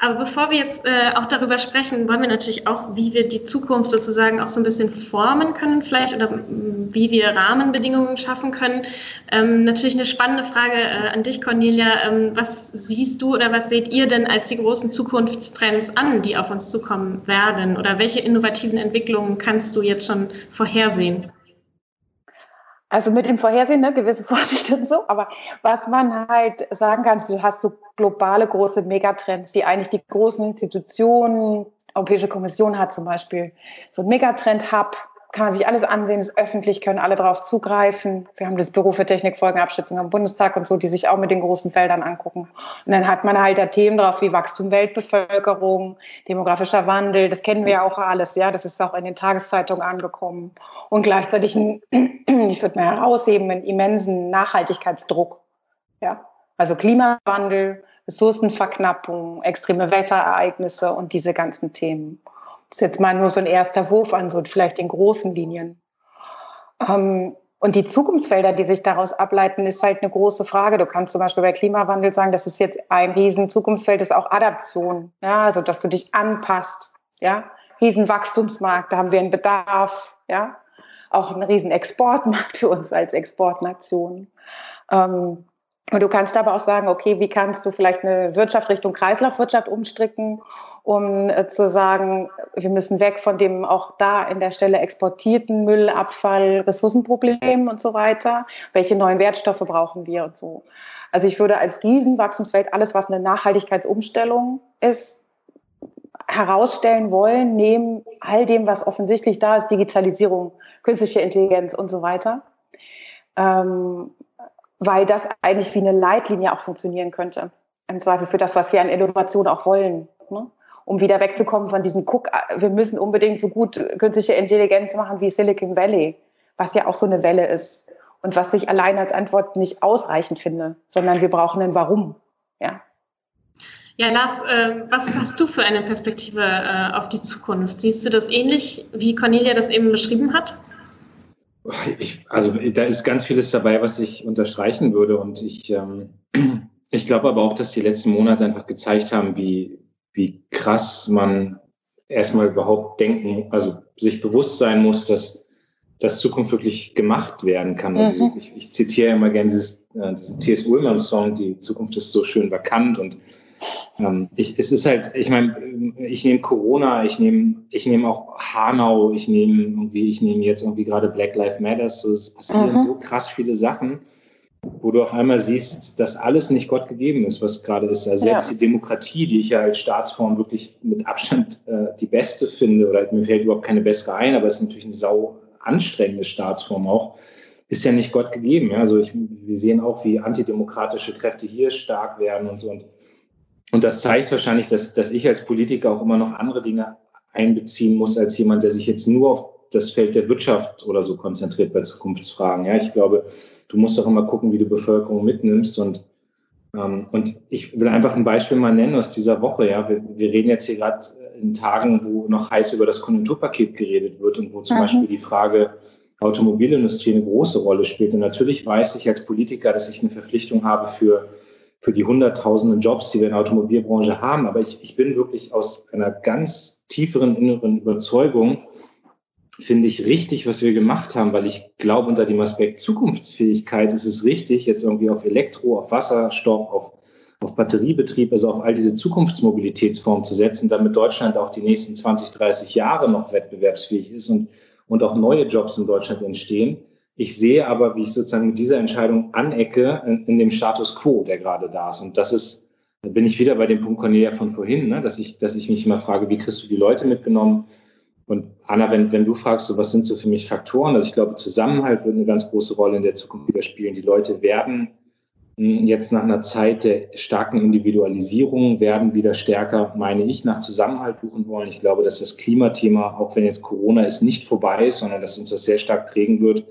Aber 0.00 0.16
bevor 0.16 0.50
wir 0.50 0.58
jetzt 0.58 0.84
äh, 0.84 1.14
auch 1.14 1.26
darüber 1.26 1.58
sprechen, 1.58 2.08
wollen 2.08 2.20
wir 2.20 2.28
natürlich 2.28 2.66
auch, 2.66 2.96
wie 2.96 3.14
wir 3.14 3.28
die 3.28 3.44
Zukunft 3.44 3.90
sozusagen 3.90 4.40
auch 4.40 4.48
so 4.48 4.60
ein 4.60 4.64
bisschen 4.64 4.88
formen 4.88 5.54
können 5.54 5.82
vielleicht 5.82 6.14
oder 6.14 6.40
wie 6.48 7.10
wir 7.10 7.28
Rahmenbedingungen 7.28 8.16
schaffen 8.16 8.50
können. 8.50 8.86
Ähm, 9.30 9.64
natürlich 9.64 9.94
eine 9.94 10.06
spannende 10.06 10.42
Frage 10.42 10.74
äh, 10.74 11.08
an 11.12 11.22
dich, 11.22 11.40
Cornelia. 11.40 12.08
Ähm, 12.08 12.32
was 12.34 12.70
siehst 12.72 13.22
du 13.22 13.34
oder 13.34 13.52
was 13.52 13.68
seht 13.68 13.88
ihr 13.88 14.06
denn 14.06 14.26
als 14.26 14.48
die 14.48 14.56
großen 14.56 14.90
Zukunftstrends 14.92 15.96
an, 15.96 16.22
die 16.22 16.36
auf 16.36 16.50
uns 16.50 16.70
zukommen 16.70 17.26
werden? 17.26 17.76
Oder 17.76 17.98
welche 17.98 18.20
innovativen 18.20 18.78
Entwicklungen 18.78 19.38
kannst 19.38 19.76
du 19.76 19.82
jetzt 19.82 20.06
schon 20.06 20.28
vorhersehen? 20.50 21.30
Also 22.94 23.10
mit 23.10 23.26
dem 23.26 23.38
Vorhersehen, 23.38 23.80
ne, 23.80 23.92
gewisse 23.92 24.22
Vorsicht 24.32 24.70
und 24.70 24.88
so, 24.88 25.08
aber 25.08 25.26
was 25.62 25.88
man 25.88 26.28
halt 26.28 26.68
sagen 26.70 27.02
kann, 27.02 27.20
du 27.26 27.42
hast 27.42 27.60
so 27.60 27.72
globale 27.96 28.46
große 28.46 28.82
Megatrends, 28.82 29.50
die 29.50 29.64
eigentlich 29.64 29.88
die 29.88 30.00
großen 30.06 30.46
Institutionen, 30.46 31.66
Europäische 31.96 32.28
Kommission 32.28 32.78
hat 32.78 32.92
zum 32.92 33.04
Beispiel 33.04 33.50
so 33.90 34.02
ein 34.02 34.08
Megatrend-Hub, 34.08 34.96
kann 35.34 35.46
man 35.46 35.52
sich 35.52 35.66
alles 35.66 35.82
ansehen, 35.82 36.20
ist 36.20 36.38
öffentlich, 36.38 36.80
können 36.80 37.00
alle 37.00 37.16
darauf 37.16 37.42
zugreifen. 37.42 38.28
Wir 38.36 38.46
haben 38.46 38.56
das 38.56 38.70
Büro 38.70 38.92
für 38.92 39.04
Technikfolgenabschätzung 39.04 39.98
am 39.98 40.08
Bundestag 40.08 40.56
und 40.56 40.64
so, 40.64 40.76
die 40.76 40.86
sich 40.86 41.08
auch 41.08 41.16
mit 41.16 41.32
den 41.32 41.40
großen 41.40 41.72
Feldern 41.72 42.04
angucken. 42.04 42.48
Und 42.86 42.92
dann 42.92 43.08
hat 43.08 43.24
man 43.24 43.36
halt 43.36 43.58
da 43.58 43.66
Themen 43.66 43.98
drauf 43.98 44.22
wie 44.22 44.32
Wachstum, 44.32 44.70
Weltbevölkerung, 44.70 45.96
demografischer 46.28 46.86
Wandel, 46.86 47.28
das 47.28 47.42
kennen 47.42 47.64
wir 47.64 47.72
ja 47.72 47.82
auch 47.82 47.98
alles, 47.98 48.36
ja, 48.36 48.52
das 48.52 48.64
ist 48.64 48.80
auch 48.80 48.94
in 48.94 49.04
den 49.04 49.16
Tageszeitungen 49.16 49.82
angekommen. 49.82 50.52
Und 50.88 51.02
gleichzeitig, 51.02 51.56
ein, 51.56 51.82
ich 51.90 52.62
würde 52.62 52.78
mal 52.78 52.96
herausheben, 52.96 53.50
einen 53.50 53.64
immensen 53.64 54.30
Nachhaltigkeitsdruck, 54.30 55.40
ja. 56.00 56.24
Also 56.56 56.76
Klimawandel, 56.76 57.82
Ressourcenverknappung, 58.06 59.42
extreme 59.42 59.90
Wetterereignisse 59.90 60.92
und 60.92 61.12
diese 61.12 61.34
ganzen 61.34 61.72
Themen. 61.72 62.20
Ist 62.74 62.80
jetzt 62.80 62.98
mal 62.98 63.14
nur 63.14 63.30
so 63.30 63.38
ein 63.38 63.46
erster 63.46 63.88
Wurf 63.88 64.12
an 64.12 64.30
so 64.30 64.42
vielleicht 64.42 64.80
in 64.80 64.88
großen 64.88 65.32
Linien. 65.32 65.80
Ähm, 66.80 67.36
und 67.60 67.76
die 67.76 67.84
Zukunftsfelder, 67.84 68.52
die 68.52 68.64
sich 68.64 68.82
daraus 68.82 69.12
ableiten, 69.12 69.64
ist 69.64 69.80
halt 69.80 70.02
eine 70.02 70.10
große 70.10 70.44
Frage. 70.44 70.76
Du 70.76 70.84
kannst 70.84 71.12
zum 71.12 71.20
Beispiel 71.20 71.44
bei 71.44 71.52
Klimawandel 71.52 72.12
sagen, 72.12 72.32
das 72.32 72.48
ist 72.48 72.58
jetzt 72.58 72.80
ein 72.90 73.12
riesen 73.12 73.48
Zukunftsfeld, 73.48 74.02
ist 74.02 74.12
auch 74.12 74.28
Adaption. 74.32 75.12
Ja, 75.22 75.44
also 75.44 75.62
dass 75.62 75.78
du 75.78 75.86
dich 75.86 76.12
anpasst. 76.16 76.92
Ja, 77.20 77.44
Riesenwachstumsmarkt, 77.80 78.92
da 78.92 78.96
haben 78.96 79.12
wir 79.12 79.20
einen 79.20 79.30
Bedarf. 79.30 80.16
Ja, 80.26 80.56
auch 81.10 81.30
ein 81.30 81.44
riesen 81.44 81.70
Exportmarkt 81.70 82.56
für 82.56 82.70
uns 82.70 82.92
als 82.92 83.12
Exportnation. 83.12 84.26
Ähm, 84.90 85.44
Und 85.92 86.02
du 86.02 86.08
kannst 86.08 86.36
aber 86.36 86.54
auch 86.54 86.60
sagen, 86.60 86.88
okay, 86.88 87.20
wie 87.20 87.28
kannst 87.28 87.66
du 87.66 87.70
vielleicht 87.70 88.04
eine 88.04 88.34
Wirtschaft 88.34 88.70
Richtung 88.70 88.94
Kreislaufwirtschaft 88.94 89.68
umstricken, 89.68 90.40
um 90.82 91.28
äh, 91.28 91.46
zu 91.48 91.68
sagen, 91.68 92.30
wir 92.54 92.70
müssen 92.70 93.00
weg 93.00 93.20
von 93.20 93.36
dem 93.36 93.66
auch 93.66 93.96
da 93.98 94.24
in 94.24 94.40
der 94.40 94.50
Stelle 94.50 94.78
exportierten 94.78 95.64
Müll, 95.64 95.90
Abfall, 95.90 96.60
Ressourcenproblem 96.66 97.68
und 97.68 97.82
so 97.82 97.92
weiter. 97.92 98.46
Welche 98.72 98.96
neuen 98.96 99.18
Wertstoffe 99.18 99.58
brauchen 99.58 100.06
wir 100.06 100.24
und 100.24 100.38
so. 100.38 100.64
Also 101.12 101.28
ich 101.28 101.38
würde 101.38 101.58
als 101.58 101.82
Riesenwachstumswelt 101.84 102.72
alles, 102.72 102.94
was 102.94 103.10
eine 103.10 103.20
Nachhaltigkeitsumstellung 103.20 104.60
ist, 104.80 105.20
herausstellen 106.26 107.10
wollen, 107.10 107.56
neben 107.56 108.04
all 108.20 108.46
dem, 108.46 108.66
was 108.66 108.86
offensichtlich 108.86 109.38
da 109.38 109.56
ist, 109.56 109.68
Digitalisierung, 109.68 110.52
künstliche 110.82 111.20
Intelligenz 111.20 111.74
und 111.74 111.90
so 111.90 112.00
weiter. 112.00 112.42
Ähm, 113.36 114.10
weil 114.78 115.06
das 115.06 115.28
eigentlich 115.42 115.74
wie 115.74 115.80
eine 115.80 115.92
Leitlinie 115.92 116.52
auch 116.52 116.60
funktionieren 116.60 117.10
könnte. 117.10 117.50
Im 117.88 118.00
Zweifel 118.00 118.26
für 118.26 118.38
das, 118.38 118.56
was 118.56 118.72
wir 118.72 118.80
an 118.80 118.88
Innovation 118.88 119.46
auch 119.46 119.66
wollen. 119.66 120.08
Ne? 120.30 120.46
Um 120.84 121.00
wieder 121.00 121.20
wegzukommen 121.20 121.68
von 121.68 121.82
diesem 121.82 122.04
Guck, 122.04 122.28
wir 122.56 122.70
müssen 122.70 122.98
unbedingt 122.98 123.40
so 123.40 123.48
gut 123.48 123.76
künstliche 123.98 124.34
Intelligenz 124.34 124.94
machen 124.94 125.20
wie 125.20 125.30
Silicon 125.30 125.76
Valley, 125.76 126.16
was 126.56 126.74
ja 126.74 126.86
auch 126.86 126.94
so 126.94 127.06
eine 127.06 127.22
Welle 127.22 127.46
ist. 127.46 127.86
Und 128.22 128.36
was 128.36 128.54
ich 128.54 128.68
allein 128.70 128.98
als 128.98 129.12
Antwort 129.12 129.56
nicht 129.56 129.82
ausreichend 129.82 130.38
finde, 130.38 130.76
sondern 130.88 131.20
wir 131.20 131.28
brauchen 131.28 131.60
ein 131.60 131.74
Warum. 131.74 132.14
Ja. 132.58 132.80
Ja, 133.96 134.10
Lars, 134.10 134.42
äh, 134.44 134.90
was 134.90 135.14
hast 135.14 135.38
du 135.38 135.46
für 135.46 135.62
eine 135.62 135.82
Perspektive 135.82 136.42
äh, 136.42 136.96
auf 136.96 137.08
die 137.10 137.22
Zukunft? 137.22 137.80
Siehst 137.80 138.04
du 138.04 138.10
das 138.10 138.28
ähnlich, 138.28 138.86
wie 138.92 139.14
Cornelia 139.14 139.54
das 139.54 139.68
eben 139.68 139.90
beschrieben 139.90 140.32
hat? 140.32 140.56
Ich, 141.98 142.26
also 142.28 142.52
da 142.52 142.84
ist 142.84 143.04
ganz 143.04 143.24
vieles 143.24 143.50
dabei, 143.50 143.80
was 143.80 143.98
ich 143.98 144.26
unterstreichen 144.26 144.92
würde. 144.92 145.18
Und 145.18 145.42
ich, 145.42 145.70
ähm, 145.70 146.10
ich 146.90 147.06
glaube 147.06 147.28
aber 147.28 147.42
auch, 147.42 147.54
dass 147.54 147.72
die 147.72 147.80
letzten 147.80 148.10
Monate 148.10 148.44
einfach 148.44 148.66
gezeigt 148.66 149.12
haben, 149.12 149.36
wie, 149.36 149.78
wie 150.12 150.44
krass 150.50 151.08
man 151.08 151.58
erstmal 152.08 152.48
überhaupt 152.48 153.00
denken, 153.00 153.50
also 153.50 153.78
sich 153.96 154.20
bewusst 154.20 154.58
sein 154.58 154.82
muss, 154.82 155.06
dass, 155.06 155.46
dass 156.00 156.20
Zukunft 156.20 156.52
wirklich 156.52 156.94
gemacht 156.94 157.44
werden 157.44 157.76
kann. 157.76 157.96
Also 157.96 158.26
mhm. 158.26 158.38
ich, 158.38 158.52
ich, 158.54 158.74
zitiere 158.74 159.14
immer 159.14 159.30
gerne 159.30 159.50
dieses, 159.50 159.86
äh, 159.94 160.14
diesen 160.14 160.40
T.S. 160.40 160.66
Ullmann-Song, 160.66 161.34
die 161.34 161.60
Zukunft 161.60 161.96
ist 161.96 162.12
so 162.12 162.24
schön 162.24 162.50
vakant 162.50 162.98
und 162.98 163.16
ähm, 163.98 164.28
ich, 164.36 164.58
es 164.58 164.72
ist 164.72 164.86
halt, 164.86 165.12
ich 165.14 165.30
meine, 165.30 165.56
ich 165.98 166.24
nehme 166.24 166.40
Corona, 166.40 167.04
ich 167.04 167.18
nehme, 167.18 167.56
ich 167.70 167.86
nehme 167.86 168.08
auch 168.08 168.38
Hanau, 168.38 169.12
ich 169.12 169.28
nehme 169.28 169.62
irgendwie, 169.62 170.08
ich 170.08 170.22
nehme 170.22 170.44
jetzt 170.44 170.62
irgendwie 170.62 170.84
gerade 170.84 171.08
Black 171.08 171.36
Lives 171.36 171.60
Matter. 171.60 171.88
So, 171.88 172.12
es 172.12 172.30
passieren 172.30 172.74
mhm. 172.74 172.80
so 172.82 172.94
krass 172.94 173.28
viele 173.28 173.54
Sachen, 173.54 174.00
wo 174.62 174.90
du 174.90 175.02
auf 175.02 175.14
einmal 175.14 175.38
siehst, 175.38 176.00
dass 176.00 176.16
alles 176.16 176.50
nicht 176.50 176.68
Gott 176.68 176.88
gegeben 176.88 177.24
ist, 177.24 177.42
was 177.42 177.62
gerade 177.62 177.86
ist. 177.86 178.08
Also 178.08 178.24
selbst 178.24 178.48
ja. 178.48 178.52
die 178.54 178.58
Demokratie, 178.58 179.26
die 179.26 179.40
ich 179.40 179.50
ja 179.50 179.60
als 179.60 179.78
Staatsform 179.78 180.38
wirklich 180.38 180.76
mit 180.82 181.06
Abstand 181.06 181.62
äh, 181.66 181.96
die 182.00 182.06
beste 182.06 182.48
finde, 182.48 182.88
oder 182.88 183.12
mir 183.12 183.24
fällt 183.24 183.44
überhaupt 183.44 183.66
keine 183.66 183.80
bessere 183.80 184.14
ein, 184.16 184.34
aber 184.34 184.46
es 184.46 184.56
ist 184.56 184.62
natürlich 184.62 184.84
eine 184.84 184.94
sau 184.94 185.36
anstrengende 185.60 186.24
Staatsform 186.24 186.86
auch 186.86 187.16
ist 187.68 187.84
ja 187.84 187.92
nicht 187.92 188.12
Gott 188.12 188.32
gegeben. 188.32 188.70
Ja? 188.70 188.78
Also 188.78 188.98
ich, 188.98 189.12
wir 189.14 189.58
sehen 189.58 189.80
auch, 189.80 190.04
wie 190.04 190.20
antidemokratische 190.20 191.14
Kräfte 191.14 191.46
hier 191.46 191.70
stark 191.70 192.18
werden 192.18 192.48
und 192.48 192.60
so. 192.60 192.70
Und 192.70 192.84
und 193.74 193.84
das 193.84 194.00
zeigt 194.02 194.30
wahrscheinlich, 194.30 194.68
dass, 194.68 194.92
dass 194.92 195.10
ich 195.10 195.26
als 195.26 195.44
Politiker 195.44 195.90
auch 195.90 196.02
immer 196.02 196.16
noch 196.16 196.32
andere 196.32 196.62
Dinge 196.62 196.96
einbeziehen 197.32 197.96
muss 197.96 198.16
als 198.16 198.38
jemand, 198.38 198.62
der 198.62 198.70
sich 198.70 198.86
jetzt 198.86 199.08
nur 199.08 199.30
auf 199.30 199.44
das 199.72 199.90
Feld 199.90 200.14
der 200.14 200.28
Wirtschaft 200.28 200.86
oder 200.86 201.02
so 201.02 201.16
konzentriert 201.16 201.72
bei 201.72 201.82
Zukunftsfragen. 201.82 202.64
Ja, 202.64 202.76
ich 202.76 202.92
glaube, 202.92 203.26
du 203.68 203.76
musst 203.76 203.98
auch 203.98 204.06
immer 204.06 204.22
gucken, 204.22 204.52
wie 204.52 204.58
du 204.58 204.66
Bevölkerung 204.66 205.24
mitnimmst 205.24 205.78
und 205.78 206.04
ähm, 206.74 207.06
und 207.12 207.38
ich 207.50 207.78
will 207.78 207.88
einfach 207.88 208.16
ein 208.16 208.24
Beispiel 208.24 208.56
mal 208.56 208.74
nennen 208.74 208.94
aus 208.94 209.12
dieser 209.12 209.40
Woche. 209.42 209.68
Ja, 209.68 209.88
wir, 209.88 210.02
wir 210.16 210.30
reden 210.30 210.48
jetzt 210.48 210.66
hier 210.66 210.76
gerade 210.76 211.04
in 211.40 211.54
Tagen, 211.54 212.00
wo 212.04 212.26
noch 212.28 212.50
heiß 212.50 212.72
über 212.74 212.86
das 212.86 213.00
Konjunkturpaket 213.00 213.76
geredet 213.76 214.20
wird 214.20 214.38
und 214.38 214.52
wo 214.52 214.62
zum 214.62 214.76
mhm. 214.76 214.80
Beispiel 214.82 215.06
die 215.08 215.18
Frage 215.18 215.74
Automobilindustrie 216.20 217.12
eine 217.12 217.24
große 217.24 217.58
Rolle 217.58 217.84
spielt. 217.84 218.14
Und 218.14 218.20
natürlich 218.20 218.64
weiß 218.64 218.94
ich 218.96 219.08
als 219.08 219.26
Politiker, 219.26 219.72
dass 219.72 219.88
ich 219.88 220.00
eine 220.00 220.10
Verpflichtung 220.10 220.64
habe 220.64 220.88
für 220.88 221.28
für 221.84 221.92
die 221.92 222.04
hunderttausenden 222.06 222.80
Jobs, 222.80 223.10
die 223.10 223.20
wir 223.20 223.26
in 223.26 223.32
der 223.32 223.40
Automobilbranche 223.40 224.22
haben. 224.22 224.46
Aber 224.46 224.58
ich, 224.58 224.82
ich 224.82 224.96
bin 224.96 225.16
wirklich 225.16 225.52
aus 225.52 225.86
einer 225.92 226.10
ganz 226.10 226.82
tieferen 226.88 227.36
inneren 227.36 227.76
Überzeugung, 227.76 228.62
finde 229.60 229.86
ich 229.86 230.02
richtig, 230.02 230.46
was 230.46 230.62
wir 230.62 230.72
gemacht 230.72 231.14
haben, 231.14 231.34
weil 231.34 231.44
ich 231.44 231.66
glaube, 231.76 232.08
unter 232.08 232.24
dem 232.24 232.40
Aspekt 232.40 232.80
Zukunftsfähigkeit 232.80 233.92
ist 233.92 234.06
es 234.06 234.24
richtig, 234.24 234.64
jetzt 234.64 234.82
irgendwie 234.82 235.10
auf 235.10 235.26
Elektro, 235.26 235.78
auf 235.78 235.90
Wasserstoff, 235.90 236.72
auf, 236.72 236.92
auf 237.40 237.54
Batteriebetrieb, 237.54 238.32
also 238.32 238.50
auf 238.50 238.62
all 238.62 238.72
diese 238.72 238.94
Zukunftsmobilitätsformen 238.94 240.24
zu 240.24 240.34
setzen, 240.34 240.70
damit 240.70 240.96
Deutschland 240.96 241.36
auch 241.36 241.50
die 241.50 241.60
nächsten 241.60 241.94
20, 241.94 242.30
30 242.30 242.74
Jahre 242.74 243.10
noch 243.10 243.30
wettbewerbsfähig 243.30 244.10
ist 244.10 244.30
und, 244.30 244.48
und 244.88 245.02
auch 245.02 245.14
neue 245.16 245.44
Jobs 245.44 245.76
in 245.76 245.86
Deutschland 245.86 246.22
entstehen. 246.22 246.78
Ich 247.16 247.38
sehe 247.38 247.66
aber, 247.66 247.94
wie 247.94 248.02
ich 248.02 248.12
sozusagen 248.12 248.48
mit 248.48 248.58
dieser 248.58 248.78
Entscheidung 248.78 249.32
anecke 249.34 250.02
in, 250.06 250.24
in 250.26 250.38
dem 250.38 250.50
Status 250.50 250.96
quo, 250.96 251.22
der 251.22 251.38
gerade 251.38 251.68
da 251.68 251.90
ist. 251.90 252.00
Und 252.00 252.18
das 252.18 252.32
ist, 252.32 252.66
da 253.02 253.08
bin 253.08 253.24
ich 253.24 253.38
wieder 253.38 253.54
bei 253.54 253.66
dem 253.66 253.80
Punkt 253.80 254.00
Cornelia 254.00 254.32
von 254.32 254.50
vorhin, 254.50 254.88
ne, 254.88 255.00
dass 255.00 255.18
ich, 255.18 255.38
dass 255.38 255.54
ich 255.54 255.68
mich 255.68 255.86
immer 255.86 255.98
frage, 255.98 256.28
wie 256.28 256.38
kriegst 256.38 256.64
du 256.64 256.68
die 256.68 256.76
Leute 256.76 257.06
mitgenommen? 257.06 257.66
Und 258.26 258.46
Anna, 258.66 258.90
wenn, 258.90 259.12
wenn 259.12 259.26
du 259.26 259.34
fragst, 259.34 259.66
so, 259.66 259.76
was 259.76 259.92
sind 259.92 260.06
so 260.06 260.16
für 260.16 260.28
mich 260.28 260.48
Faktoren? 260.48 260.94
Also 260.94 261.06
ich 261.06 261.12
glaube, 261.12 261.36
Zusammenhalt 261.36 262.04
wird 262.04 262.16
eine 262.16 262.24
ganz 262.24 262.50
große 262.50 262.74
Rolle 262.74 262.96
in 262.96 263.02
der 263.02 263.14
Zukunft 263.14 263.48
wieder 263.48 263.62
spielen. 263.62 263.94
Die 263.94 264.00
Leute 264.00 264.40
werden 264.42 264.88
hm, 265.58 265.80
jetzt 265.80 266.10
nach 266.10 266.22
einer 266.22 266.42
Zeit 266.42 266.84
der 266.84 267.08
starken 267.14 267.60
Individualisierung 267.60 268.80
werden 268.80 269.14
wieder 269.14 269.34
stärker, 269.34 269.94
meine 269.96 270.24
ich, 270.24 270.44
nach 270.44 270.60
Zusammenhalt 270.60 271.20
suchen 271.20 271.46
wollen. 271.46 271.68
Ich 271.68 271.80
glaube, 271.80 272.02
dass 272.02 272.20
das 272.20 272.38
Klimathema, 272.38 273.18
auch 273.18 273.36
wenn 273.36 273.44
jetzt 273.44 273.62
Corona 273.62 274.04
ist, 274.04 274.22
nicht 274.22 274.48
vorbei 274.48 274.88
ist, 274.88 274.98
sondern 274.98 275.20
dass 275.20 275.38
uns 275.38 275.50
das 275.50 275.64
sehr 275.64 275.78
stark 275.78 276.10
prägen 276.10 276.40
wird. 276.40 276.64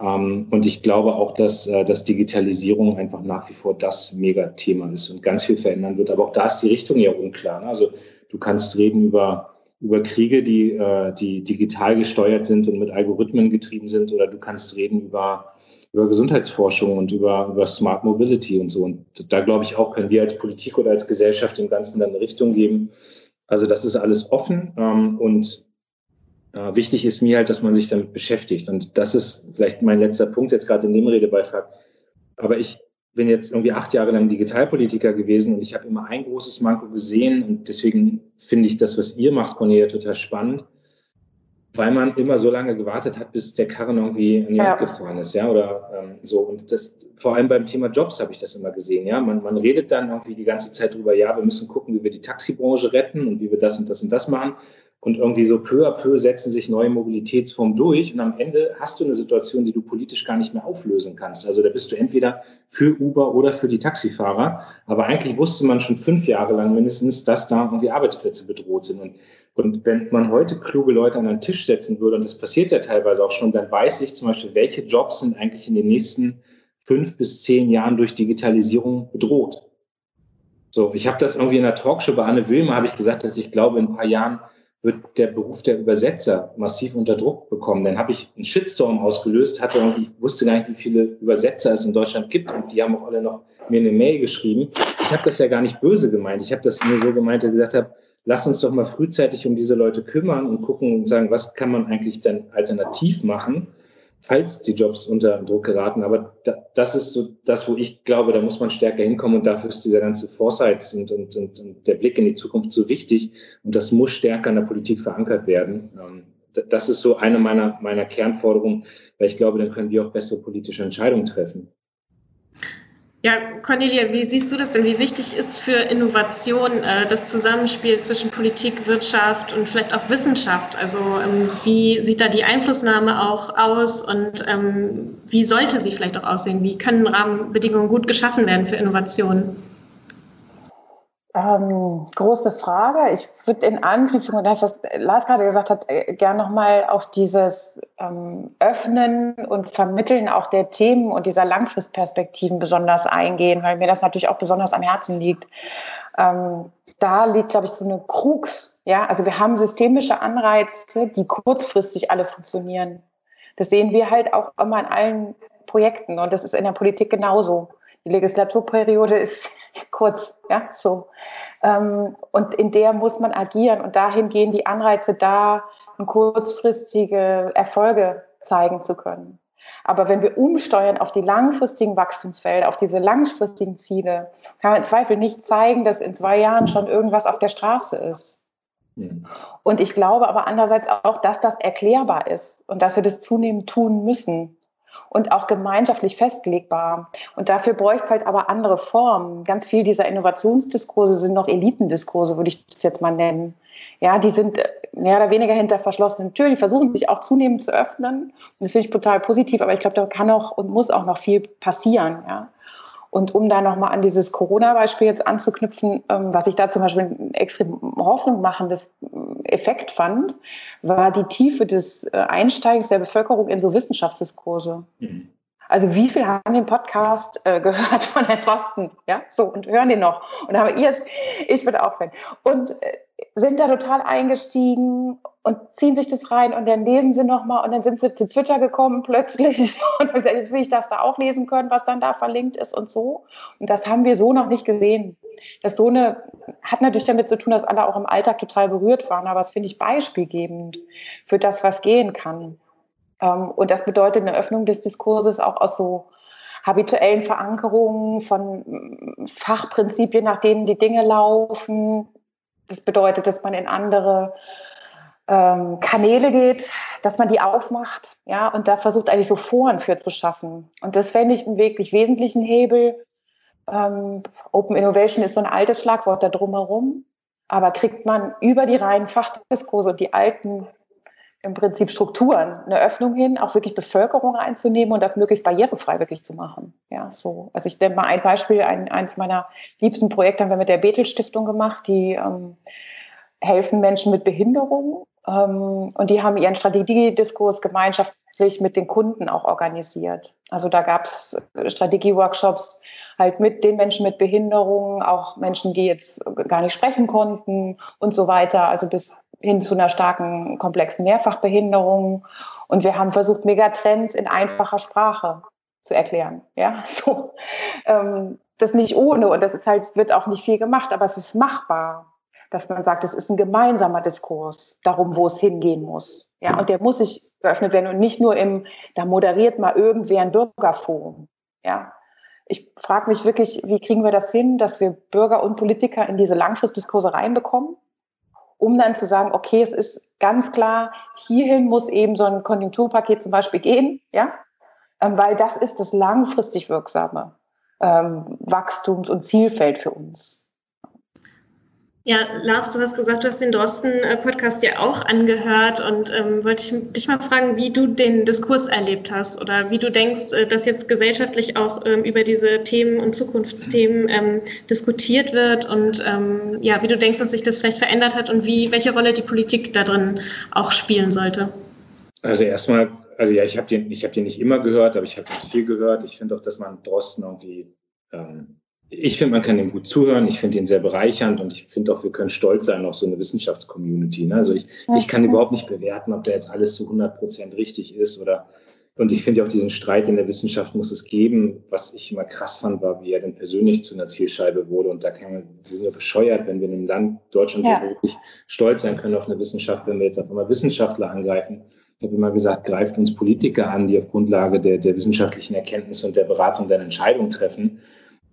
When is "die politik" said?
369.12-369.74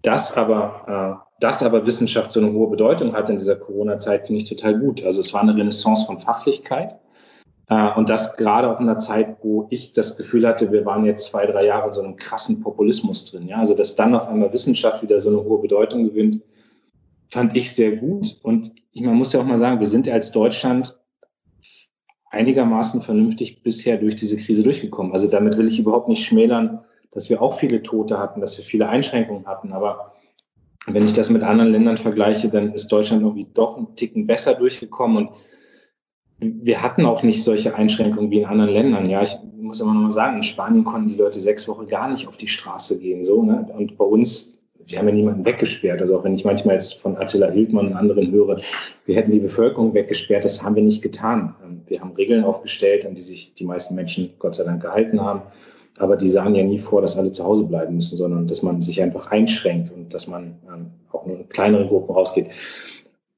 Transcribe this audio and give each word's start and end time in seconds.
Dass 0.06 0.38
aber, 0.38 1.20
äh, 1.20 1.40
dass 1.40 1.64
aber 1.64 1.88
Wissenschaft 1.88 2.32
so 2.32 2.40
eine 2.40 2.54
hohe 2.54 2.70
Bedeutung 2.70 3.14
hat 3.14 3.28
in 3.32 3.38
dieser 3.38 3.56
Corona-Zeit, 3.56 4.28
finde 4.28 4.44
ich 4.44 4.48
total 4.48 4.78
gut. 4.78 5.04
Also 5.04 5.20
es 5.20 5.34
war 5.34 5.42
eine 5.42 5.56
Renaissance 5.56 6.06
von 6.06 6.20
Fachlichkeit. 6.20 6.96
Äh, 7.70 7.92
und 7.96 8.08
das 8.08 8.38
gerade 8.38 8.70
auch 8.70 8.80
in 8.80 8.88
einer 8.88 9.00
Zeit, 9.00 9.38
wo 9.42 9.66
ich 9.72 9.94
das 9.94 10.16
Gefühl 10.16 10.48
hatte, 10.48 10.72
wir 10.72 10.86
waren 10.86 11.06
jetzt 11.06 11.32
zwei, 11.32 11.48
drei 11.48 11.66
Jahre 11.66 11.88
in 11.88 11.94
so 11.94 12.04
einem 12.04 12.18
krassen 12.18 12.62
Populismus 12.62 13.26
drin. 13.26 13.48
Ja? 13.48 13.58
Also 13.58 13.74
dass 13.74 13.96
dann 13.96 14.14
auf 14.14 14.28
einmal 14.28 14.54
Wissenschaft 14.54 15.02
wieder 15.02 15.20
so 15.20 15.30
eine 15.30 15.44
hohe 15.44 15.60
Bedeutung 15.60 16.04
gewinnt, 16.04 16.44
fand 17.30 17.56
ich 17.56 17.74
sehr 17.74 17.96
gut. 17.96 18.40
Und 18.44 18.74
man 18.94 19.16
muss 19.16 19.34
ja 19.34 19.42
auch 19.42 19.46
mal 19.46 19.58
sagen, 19.58 19.80
wir 19.80 19.88
sind 19.88 20.06
ja 20.06 20.14
als 20.14 20.32
Deutschland 20.32 21.00
einigermaßen 22.30 23.02
vernünftig 23.02 23.64
bisher 23.64 23.98
durch 23.98 24.16
diese 24.16 24.38
Krise 24.38 24.62
durchgekommen. 24.62 25.14
Also 25.14 25.28
damit 25.28 25.58
will 25.58 25.68
ich 25.68 25.80
überhaupt 25.80 26.10
nicht 26.10 26.24
schmälern, 26.24 26.82
dass 27.16 27.30
wir 27.30 27.42
auch 27.42 27.58
viele 27.58 27.82
Tote 27.82 28.20
hatten, 28.20 28.42
dass 28.42 28.58
wir 28.58 28.66
viele 28.66 28.88
Einschränkungen 28.88 29.48
hatten. 29.48 29.74
Aber 29.74 30.14
wenn 30.86 31.06
ich 31.06 31.14
das 31.14 31.32
mit 31.32 31.42
anderen 31.42 31.72
Ländern 31.72 31.98
vergleiche, 31.98 32.50
dann 32.50 32.74
ist 32.74 32.92
Deutschland 32.92 33.24
irgendwie 33.24 33.48
doch 33.52 33.78
ein 33.78 33.96
Ticken 33.96 34.28
besser 34.28 34.54
durchgekommen. 34.54 35.30
Und 35.30 35.30
wir 36.40 36.84
hatten 36.84 37.06
auch 37.06 37.24
nicht 37.24 37.44
solche 37.44 37.74
Einschränkungen 37.74 38.30
wie 38.30 38.40
in 38.40 38.46
anderen 38.46 38.72
Ländern. 38.72 39.10
Ja, 39.10 39.24
ich 39.24 39.36
muss 39.58 39.80
immer 39.80 39.94
noch 39.96 40.02
mal 40.02 40.12
sagen, 40.12 40.38
in 40.38 40.44
Spanien 40.44 40.84
konnten 40.84 41.10
die 41.10 41.16
Leute 41.16 41.40
sechs 41.40 41.68
Wochen 41.68 41.88
gar 41.88 42.10
nicht 42.10 42.28
auf 42.28 42.38
die 42.38 42.50
Straße 42.50 43.00
gehen. 43.00 43.24
So, 43.24 43.42
ne? 43.42 43.66
Und 43.76 43.98
bei 43.98 44.06
uns 44.06 44.56
wir 44.88 45.00
haben 45.00 45.08
ja 45.08 45.16
niemanden 45.16 45.46
weggesperrt. 45.46 46.02
Also 46.02 46.18
auch 46.18 46.24
wenn 46.24 46.36
ich 46.36 46.46
manchmal 46.46 46.76
jetzt 46.76 46.96
von 46.96 47.18
Attila 47.18 47.50
Hildmann 47.50 47.88
und 47.88 47.94
anderen 47.94 48.32
höre, 48.32 48.60
wir 49.06 49.16
hätten 49.16 49.32
die 49.32 49.40
Bevölkerung 49.40 49.94
weggesperrt, 49.94 50.46
das 50.46 50.64
haben 50.64 50.76
wir 50.76 50.84
nicht 50.84 51.02
getan. 51.02 51.56
Wir 51.88 52.02
haben 52.02 52.12
Regeln 52.12 52.44
aufgestellt, 52.44 53.06
an 53.06 53.16
die 53.16 53.22
sich 53.22 53.56
die 53.56 53.66
meisten 53.66 53.96
Menschen 53.96 54.34
Gott 54.40 54.56
sei 54.56 54.64
Dank 54.64 54.82
gehalten 54.82 55.22
haben. 55.22 55.42
Aber 55.98 56.18
die 56.18 56.30
sahen 56.30 56.56
ja 56.56 56.64
nie 56.64 56.80
vor, 56.80 57.02
dass 57.02 57.18
alle 57.18 57.32
zu 57.32 57.44
Hause 57.44 57.64
bleiben 57.64 57.96
müssen, 57.96 58.18
sondern 58.18 58.48
dass 58.48 58.62
man 58.62 58.82
sich 58.82 59.02
einfach 59.02 59.32
einschränkt 59.32 59.92
und 59.92 60.14
dass 60.14 60.28
man 60.28 60.58
ähm, 60.68 60.92
auch 61.12 61.26
nur 61.26 61.38
in 61.38 61.50
kleineren 61.50 61.88
Gruppen 61.88 62.14
rausgeht. 62.14 62.48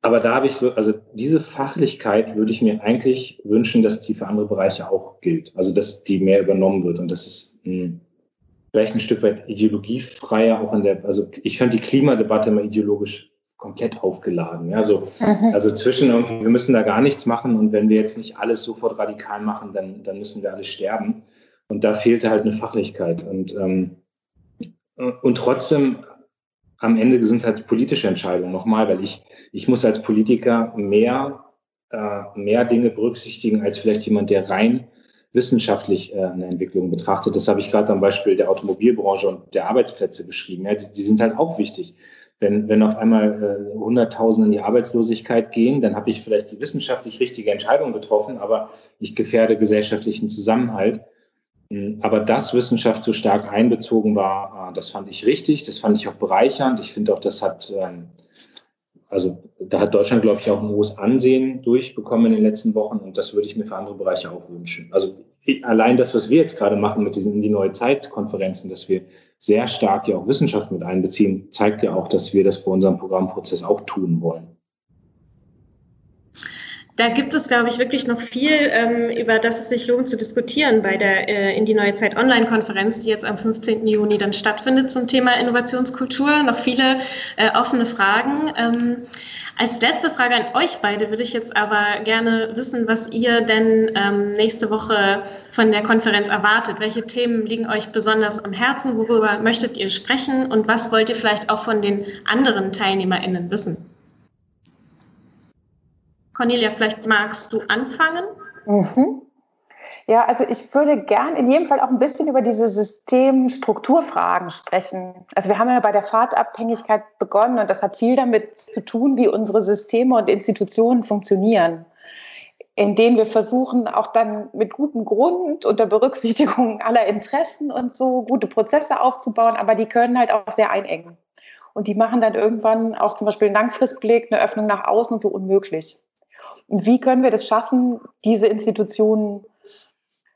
Aber 0.01 0.19
da 0.19 0.35
habe 0.35 0.47
ich 0.47 0.53
so, 0.53 0.71
also 0.71 0.93
diese 1.13 1.39
Fachlichkeit 1.39 2.35
würde 2.35 2.51
ich 2.51 2.61
mir 2.61 2.81
eigentlich 2.81 3.41
wünschen, 3.43 3.83
dass 3.83 4.01
die 4.01 4.13
für 4.13 4.27
andere 4.27 4.47
Bereiche 4.47 4.89
auch 4.89 5.21
gilt. 5.21 5.51
Also 5.55 5.73
dass 5.73 6.03
die 6.03 6.19
mehr 6.19 6.41
übernommen 6.41 6.83
wird 6.83 6.99
und 6.99 7.11
das 7.11 7.27
ist 7.27 7.59
mh, 7.63 7.83
hm, 7.83 7.99
vielleicht 8.71 8.93
ein 8.93 8.99
Stück 8.99 9.23
weit 9.23 9.47
ideologiefreier 9.47 10.61
auch 10.61 10.73
in 10.73 10.83
der, 10.83 11.03
also 11.05 11.27
ich 11.43 11.57
fand 11.57 11.73
die 11.73 11.79
Klimadebatte 11.79 12.49
immer 12.49 12.61
ideologisch 12.61 13.31
komplett 13.57 14.03
aufgeladen. 14.03 14.69
Ja, 14.69 14.83
so, 14.83 15.07
mhm. 15.19 15.53
also 15.53 15.69
zwischen 15.73 16.09
irgendwie, 16.09 16.41
wir 16.41 16.49
müssen 16.49 16.73
da 16.73 16.83
gar 16.83 17.01
nichts 17.01 17.25
machen 17.25 17.57
und 17.57 17.71
wenn 17.71 17.89
wir 17.89 17.97
jetzt 17.97 18.17
nicht 18.17 18.37
alles 18.37 18.63
sofort 18.63 18.99
radikal 18.99 19.41
machen, 19.41 19.73
dann, 19.73 20.03
dann 20.03 20.19
müssen 20.19 20.43
wir 20.43 20.53
alle 20.53 20.63
sterben. 20.63 21.23
Und 21.69 21.83
da 21.83 21.93
fehlte 21.93 22.29
halt 22.29 22.43
eine 22.43 22.53
Fachlichkeit. 22.53 23.23
Und, 23.23 23.55
ähm, 23.55 23.97
und 24.95 25.37
trotzdem 25.37 26.05
am 26.79 26.97
Ende 26.97 27.23
sind 27.25 27.37
es 27.37 27.45
halt 27.45 27.67
politische 27.67 28.07
Entscheidungen 28.07 28.51
nochmal, 28.51 28.87
weil 28.87 29.01
ich, 29.01 29.23
ich 29.51 29.67
muss 29.67 29.83
als 29.83 30.01
Politiker 30.01 30.73
mehr, 30.75 31.43
äh, 31.89 32.21
mehr 32.35 32.65
Dinge 32.65 32.89
berücksichtigen 32.89 33.61
als 33.61 33.79
vielleicht 33.79 34.03
jemand, 34.03 34.29
der 34.29 34.49
rein 34.49 34.87
wissenschaftlich 35.33 36.15
äh, 36.15 36.23
eine 36.23 36.45
Entwicklung 36.45 36.89
betrachtet. 36.89 37.35
Das 37.35 37.47
habe 37.47 37.59
ich 37.59 37.71
gerade 37.71 37.91
am 37.91 38.01
Beispiel 38.01 38.35
der 38.35 38.49
Automobilbranche 38.49 39.27
und 39.27 39.53
der 39.53 39.69
Arbeitsplätze 39.69 40.25
beschrieben. 40.25 40.65
Ja, 40.65 40.75
die, 40.75 40.93
die 40.95 41.03
sind 41.03 41.19
halt 41.19 41.37
auch 41.37 41.57
wichtig. 41.57 41.95
Wenn, 42.39 42.67
wenn 42.67 42.83
auf 42.83 42.97
einmal 42.97 43.69
äh, 43.73 43.77
Hunderttausende 43.77 44.45
in 44.45 44.51
die 44.51 44.61
Arbeitslosigkeit 44.61 45.51
gehen, 45.51 45.81
dann 45.81 45.95
habe 45.95 46.11
ich 46.11 46.21
vielleicht 46.21 46.51
die 46.51 46.59
wissenschaftlich 46.59 47.19
richtige 47.19 47.51
Entscheidung 47.51 47.93
getroffen, 47.93 48.37
aber 48.37 48.69
ich 48.99 49.15
gefährde 49.15 49.57
gesellschaftlichen 49.57 50.29
Zusammenhalt. 50.29 51.01
Hm, 51.69 51.99
aber 52.01 52.19
dass 52.19 52.53
Wissenschaft 52.53 53.03
so 53.03 53.13
stark 53.13 53.51
einbezogen 53.51 54.15
war, 54.15 54.69
äh, 54.69 54.73
das 54.73 54.89
fand 54.89 55.09
ich 55.09 55.25
richtig, 55.25 55.63
das 55.63 55.79
fand 55.79 55.97
ich 55.97 56.07
auch 56.07 56.15
bereichernd. 56.15 56.79
Ich 56.79 56.93
finde 56.93 57.13
auch, 57.13 57.19
das 57.19 57.41
hat, 57.41 57.73
ähm, 57.77 58.07
also 59.09 59.43
da 59.59 59.79
hat 59.79 59.93
Deutschland, 59.93 60.21
glaube 60.21 60.39
ich, 60.41 60.49
auch 60.49 60.61
ein 60.61 60.69
hohes 60.69 60.97
Ansehen 60.97 61.61
durchbekommen 61.61 62.27
in 62.27 62.33
den 62.33 62.43
letzten 62.43 62.75
Wochen 62.75 62.97
und 62.97 63.17
das 63.17 63.33
würde 63.33 63.47
ich 63.47 63.55
mir 63.55 63.65
für 63.65 63.75
andere 63.75 63.95
Bereiche 63.95 64.31
auch 64.31 64.49
wünschen. 64.49 64.89
Also 64.91 65.25
allein 65.63 65.97
das, 65.97 66.13
was 66.13 66.29
wir 66.29 66.41
jetzt 66.41 66.57
gerade 66.57 66.75
machen 66.75 67.03
mit 67.03 67.15
diesen 67.15 67.33
in 67.33 67.41
die 67.41 67.49
neue 67.49 67.71
Zeit-Konferenzen, 67.71 68.69
dass 68.69 68.89
wir 68.89 69.01
sehr 69.39 69.67
stark 69.67 70.07
ja 70.07 70.17
auch 70.17 70.27
Wissenschaft 70.27 70.71
mit 70.71 70.83
einbeziehen, 70.83 71.49
zeigt 71.51 71.83
ja 71.83 71.93
auch, 71.93 72.07
dass 72.07 72.33
wir 72.33 72.43
das 72.43 72.63
bei 72.63 72.71
unserem 72.71 72.97
Programmprozess 72.97 73.63
auch 73.63 73.81
tun 73.81 74.21
wollen. 74.21 74.56
Da 76.97 77.09
gibt 77.09 77.35
es, 77.35 77.47
glaube 77.47 77.69
ich, 77.69 77.77
wirklich 77.77 78.07
noch 78.07 78.19
viel, 78.19 78.51
ähm, 78.51 79.11
über 79.11 79.37
das 79.37 79.59
es 79.59 79.69
sich 79.69 79.85
lohnt 79.85 80.09
zu 80.09 80.17
diskutieren 80.17 80.81
bei 80.81 80.97
der 80.97 81.29
äh, 81.29 81.55
In 81.55 81.67
die 81.67 81.75
neue 81.75 81.93
Zeit 81.93 82.17
Online-Konferenz, 82.17 83.01
die 83.01 83.09
jetzt 83.09 83.23
am 83.23 83.37
15. 83.37 83.85
Juni 83.85 84.17
dann 84.17 84.33
stattfindet 84.33 84.89
zum 84.89 85.05
Thema 85.05 85.39
Innovationskultur. 85.39 86.41
Noch 86.41 86.57
viele 86.57 87.01
äh, 87.35 87.51
offene 87.55 87.85
Fragen. 87.85 88.51
Ähm, 88.57 88.97
als 89.59 89.79
letzte 89.79 90.09
Frage 90.09 90.35
an 90.35 90.55
euch 90.55 90.79
beide 90.81 91.11
würde 91.11 91.21
ich 91.21 91.33
jetzt 91.33 91.55
aber 91.55 92.03
gerne 92.03 92.49
wissen, 92.55 92.87
was 92.87 93.11
ihr 93.11 93.41
denn 93.41 93.91
ähm, 93.93 94.31
nächste 94.31 94.71
Woche 94.71 95.21
von 95.51 95.71
der 95.71 95.83
Konferenz 95.83 96.29
erwartet. 96.29 96.79
Welche 96.79 97.05
Themen 97.05 97.45
liegen 97.45 97.69
euch 97.69 97.89
besonders 97.89 98.43
am 98.43 98.53
Herzen? 98.53 98.97
Worüber 98.97 99.37
möchtet 99.37 99.77
ihr 99.77 99.91
sprechen? 99.91 100.51
Und 100.51 100.67
was 100.67 100.91
wollt 100.91 101.09
ihr 101.09 101.15
vielleicht 101.15 101.51
auch 101.51 101.63
von 101.63 101.83
den 101.83 102.05
anderen 102.25 102.71
TeilnehmerInnen 102.71 103.51
wissen? 103.51 103.86
Cornelia, 106.37 106.69
vielleicht 106.69 107.03
magst 107.07 107.51
du 107.51 107.61
anfangen? 107.67 108.25
Mhm. 108.67 109.23
Ja, 110.05 110.25
also 110.25 110.45
ich 110.47 110.73
würde 110.73 111.01
gern 111.01 111.35
in 111.35 111.49
jedem 111.49 111.65
Fall 111.65 111.79
auch 111.79 111.89
ein 111.89 111.97
bisschen 111.97 112.27
über 112.27 112.41
diese 112.41 112.67
Systemstrukturfragen 112.67 114.51
sprechen. 114.51 115.15
Also 115.33 115.49
wir 115.49 115.57
haben 115.57 115.69
ja 115.69 115.79
bei 115.79 115.91
der 115.91 116.03
Fahrtabhängigkeit 116.03 117.03
begonnen 117.17 117.57
und 117.57 117.67
das 117.69 117.81
hat 117.81 117.97
viel 117.97 118.15
damit 118.15 118.59
zu 118.59 118.85
tun, 118.85 119.17
wie 119.17 119.27
unsere 119.27 119.61
Systeme 119.61 120.15
und 120.15 120.29
Institutionen 120.29 121.03
funktionieren, 121.03 121.85
indem 122.75 123.17
wir 123.17 123.25
versuchen, 123.25 123.87
auch 123.87 124.07
dann 124.07 124.49
mit 124.53 124.73
gutem 124.73 125.05
Grund 125.05 125.65
unter 125.65 125.87
Berücksichtigung 125.87 126.81
aller 126.85 127.07
Interessen 127.07 127.71
und 127.71 127.95
so 127.95 128.21
gute 128.21 128.45
Prozesse 128.45 129.01
aufzubauen, 129.01 129.55
aber 129.55 129.73
die 129.73 129.87
können 129.87 130.19
halt 130.19 130.31
auch 130.31 130.51
sehr 130.53 130.69
einengen. 130.69 131.17
Und 131.73 131.87
die 131.87 131.95
machen 131.95 132.21
dann 132.21 132.35
irgendwann 132.35 132.95
auch 132.95 133.15
zum 133.15 133.25
Beispiel 133.25 133.47
einen 133.47 133.55
Langfristblick, 133.55 134.31
eine 134.31 134.41
Öffnung 134.41 134.67
nach 134.67 134.85
außen 134.85 135.15
und 135.15 135.21
so 135.21 135.29
unmöglich. 135.29 135.99
Und 136.67 136.85
wie 136.85 136.99
können 136.99 137.23
wir 137.23 137.31
das 137.31 137.47
schaffen, 137.47 137.99
diese 138.25 138.47
Institutionen 138.47 139.45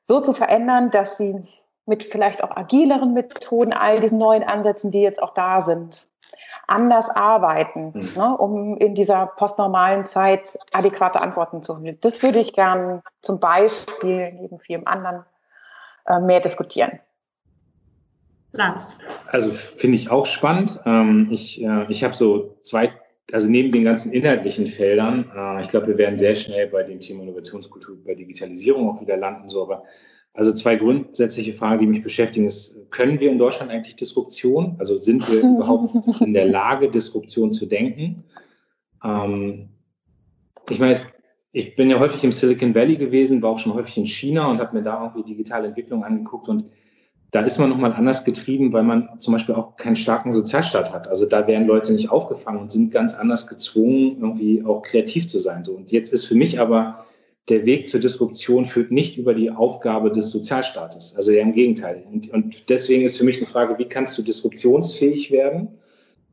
so 0.08 0.22
zu 0.22 0.34
verändern, 0.34 0.90
dass 0.90 1.18
sie 1.18 1.42
mit 1.86 2.04
vielleicht 2.04 2.44
auch 2.44 2.56
agileren 2.56 3.14
Methoden, 3.14 3.74
all 3.74 4.00
diesen 4.00 4.18
neuen 4.18 4.44
Ansätzen, 4.44 4.92
die 4.92 5.02
jetzt 5.02 5.22
auch 5.22 5.34
da 5.34 5.62
sind, 5.62 6.08
anders 6.68 7.10
arbeiten, 7.10 7.92
mhm. 7.94 8.14
ne, 8.16 8.38
um 8.38 8.78
in 8.78 8.96
dieser 8.96 9.28
postnormalen 9.28 10.06
Zeit 10.06 10.58
adäquate 10.72 11.22
Antworten 11.22 11.64
zu 11.64 11.76
finden. 11.76 11.98
Das 12.02 12.22
würde 12.24 12.40
ich 12.40 12.54
gern 12.54 13.02
zum 13.22 13.40
Beispiel 13.40 14.32
neben 14.34 14.60
vielem 14.60 14.88
anderen 14.88 15.26
äh, 16.06 16.20
mehr 16.20 16.40
diskutieren. 16.40 17.00
Lars. 18.54 19.00
Also 19.28 19.52
finde 19.52 19.96
ich 19.96 20.10
auch 20.10 20.26
spannend. 20.26 20.80
Ähm, 20.86 21.30
ich 21.32 21.64
äh, 21.64 21.86
ich 21.88 22.04
habe 22.04 22.14
so 22.14 22.58
zwei 22.64 22.94
also 23.32 23.50
neben 23.50 23.72
den 23.72 23.84
ganzen 23.84 24.12
inhaltlichen 24.12 24.68
Feldern, 24.68 25.32
äh, 25.36 25.62
ich 25.62 25.70
glaube, 25.70 25.88
wir 25.88 25.98
werden 25.98 26.18
sehr 26.18 26.36
schnell 26.36 26.68
bei 26.68 26.84
dem 26.84 27.00
Thema 27.00 27.24
Innovationskultur, 27.24 27.98
bei 28.06 28.16
Digitalisierung 28.16 28.90
auch 28.90 29.02
wieder 29.02 29.18
landen, 29.18 29.48
so, 29.48 29.64
aber 29.64 29.84
also 30.34 30.54
zwei 30.54 30.78
grundsätzliche 30.78 31.54
Fragen, 31.54 31.82
die 31.82 31.88
mich 31.88 32.04
beschäftigen, 32.04 32.46
ist, 32.46 32.90
können 32.90 33.20
wir 33.20 33.30
in 33.30 33.38
Deutschland 33.38 33.70
eigentlich 33.70 33.98
Disruption? 33.98 34.76
Also 34.80 34.98
sind 34.98 35.30
wir 35.30 35.42
überhaupt 35.58 35.94
in 36.22 36.34
der 36.34 36.48
Lage, 36.48 36.90
Disruption 36.90 37.52
zu 37.52 37.66
denken? 37.66 38.24
Ähm, 39.04 39.70
ich 40.70 40.80
meine, 40.80 40.98
ich 41.52 41.76
bin 41.76 41.90
ja 41.90 42.00
häufig 42.00 42.24
im 42.24 42.32
Silicon 42.32 42.74
Valley 42.74 42.96
gewesen, 42.96 43.42
war 43.42 43.52
auch 43.52 43.60
schon 43.60 43.74
häufig 43.74 43.98
in 43.98 44.06
China 44.06 44.50
und 44.50 44.60
habe 44.60 44.78
mir 44.78 44.84
da 44.84 45.04
irgendwie 45.04 45.34
digitale 45.34 45.68
Entwicklung 45.68 46.04
angeguckt 46.06 46.48
und 46.48 46.66
da 47.32 47.42
ist 47.42 47.60
man 47.60 47.70
nochmal 47.70 47.94
anders 47.94 48.26
getrieben, 48.26 48.74
weil 48.74 48.84
man 48.84 49.20
zum 49.20 49.32
Beispiel 49.32 49.56
auch 49.56 49.78
keinen 49.78 49.96
starken 49.96 50.34
Sozialstaat 50.34 50.92
hat. 50.92 51.08
Also 51.08 51.26
da 51.26 51.48
werden 51.48 51.66
Leute 51.66 51.94
nicht 51.94 52.12
aufgefangen 52.12 52.60
und 52.60 52.72
sind 52.72 52.92
ganz 52.92 53.14
anders 53.14 53.48
gezwungen, 53.48 54.18
irgendwie 54.20 54.64
auch 54.66 54.82
kreativ 54.82 55.28
zu 55.30 55.40
sein. 55.40 55.64
So. 55.64 55.76
Und 55.76 55.92
jetzt 55.92 56.12
ist 56.12 56.26
für 56.26 56.36
mich 56.36 56.60
aber 56.60 57.06
der 57.48 57.66
Weg 57.66 57.88
zur 57.88 58.02
Disruption 58.02 58.66
führt 58.66 58.92
nicht 58.92 59.18
über 59.18 59.34
die 59.34 59.50
Aufgabe 59.50 60.12
des 60.12 60.30
Sozialstaates. 60.30 61.16
Also 61.16 61.32
eher 61.32 61.42
im 61.42 61.54
Gegenteil. 61.54 62.04
Und, 62.12 62.32
und 62.32 62.70
deswegen 62.70 63.04
ist 63.04 63.18
für 63.18 63.24
mich 63.24 63.38
eine 63.38 63.48
Frage, 63.48 63.78
wie 63.78 63.86
kannst 63.86 64.18
du 64.18 64.24
disruptionsfähig 64.24 65.32
werden, 65.32 65.70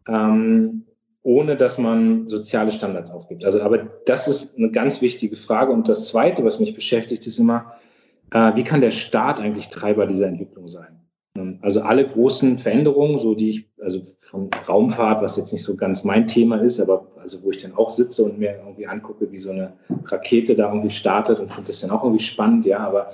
ähm, 0.08 0.84
ohne 1.22 1.56
dass 1.56 1.78
man 1.78 2.28
soziale 2.28 2.72
Standards 2.72 3.10
aufgibt. 3.12 3.44
Also, 3.44 3.60
aber 3.60 3.78
das 3.78 4.26
ist 4.26 4.56
eine 4.58 4.70
ganz 4.70 5.00
wichtige 5.00 5.36
Frage. 5.36 5.72
Und 5.72 5.88
das 5.88 6.08
Zweite, 6.08 6.44
was 6.44 6.58
mich 6.58 6.74
beschäftigt, 6.74 7.26
ist 7.26 7.38
immer, 7.38 7.74
äh, 8.32 8.54
wie 8.54 8.64
kann 8.64 8.80
der 8.80 8.90
Staat 8.90 9.40
eigentlich 9.40 9.68
Treiber 9.68 10.06
dieser 10.06 10.28
Entwicklung 10.28 10.68
sein? 10.68 11.00
Ähm, 11.36 11.58
also 11.62 11.80
alle 11.80 12.06
großen 12.06 12.58
Veränderungen, 12.58 13.18
so 13.18 13.34
die 13.34 13.50
ich, 13.50 13.70
also 13.80 14.00
von 14.20 14.50
Raumfahrt, 14.68 15.22
was 15.22 15.36
jetzt 15.36 15.52
nicht 15.52 15.64
so 15.64 15.76
ganz 15.76 16.04
mein 16.04 16.26
Thema 16.26 16.60
ist, 16.60 16.80
aber 16.80 17.06
also 17.20 17.42
wo 17.42 17.50
ich 17.50 17.62
dann 17.62 17.74
auch 17.74 17.90
sitze 17.90 18.24
und 18.24 18.38
mir 18.38 18.58
irgendwie 18.64 18.86
angucke, 18.86 19.30
wie 19.30 19.38
so 19.38 19.50
eine 19.50 19.74
Rakete 20.06 20.54
da 20.54 20.68
irgendwie 20.68 20.90
startet 20.90 21.40
und 21.40 21.52
finde 21.52 21.68
das 21.68 21.80
dann 21.80 21.90
auch 21.90 22.02
irgendwie 22.04 22.24
spannend, 22.24 22.66
ja, 22.66 22.78
aber 22.78 23.10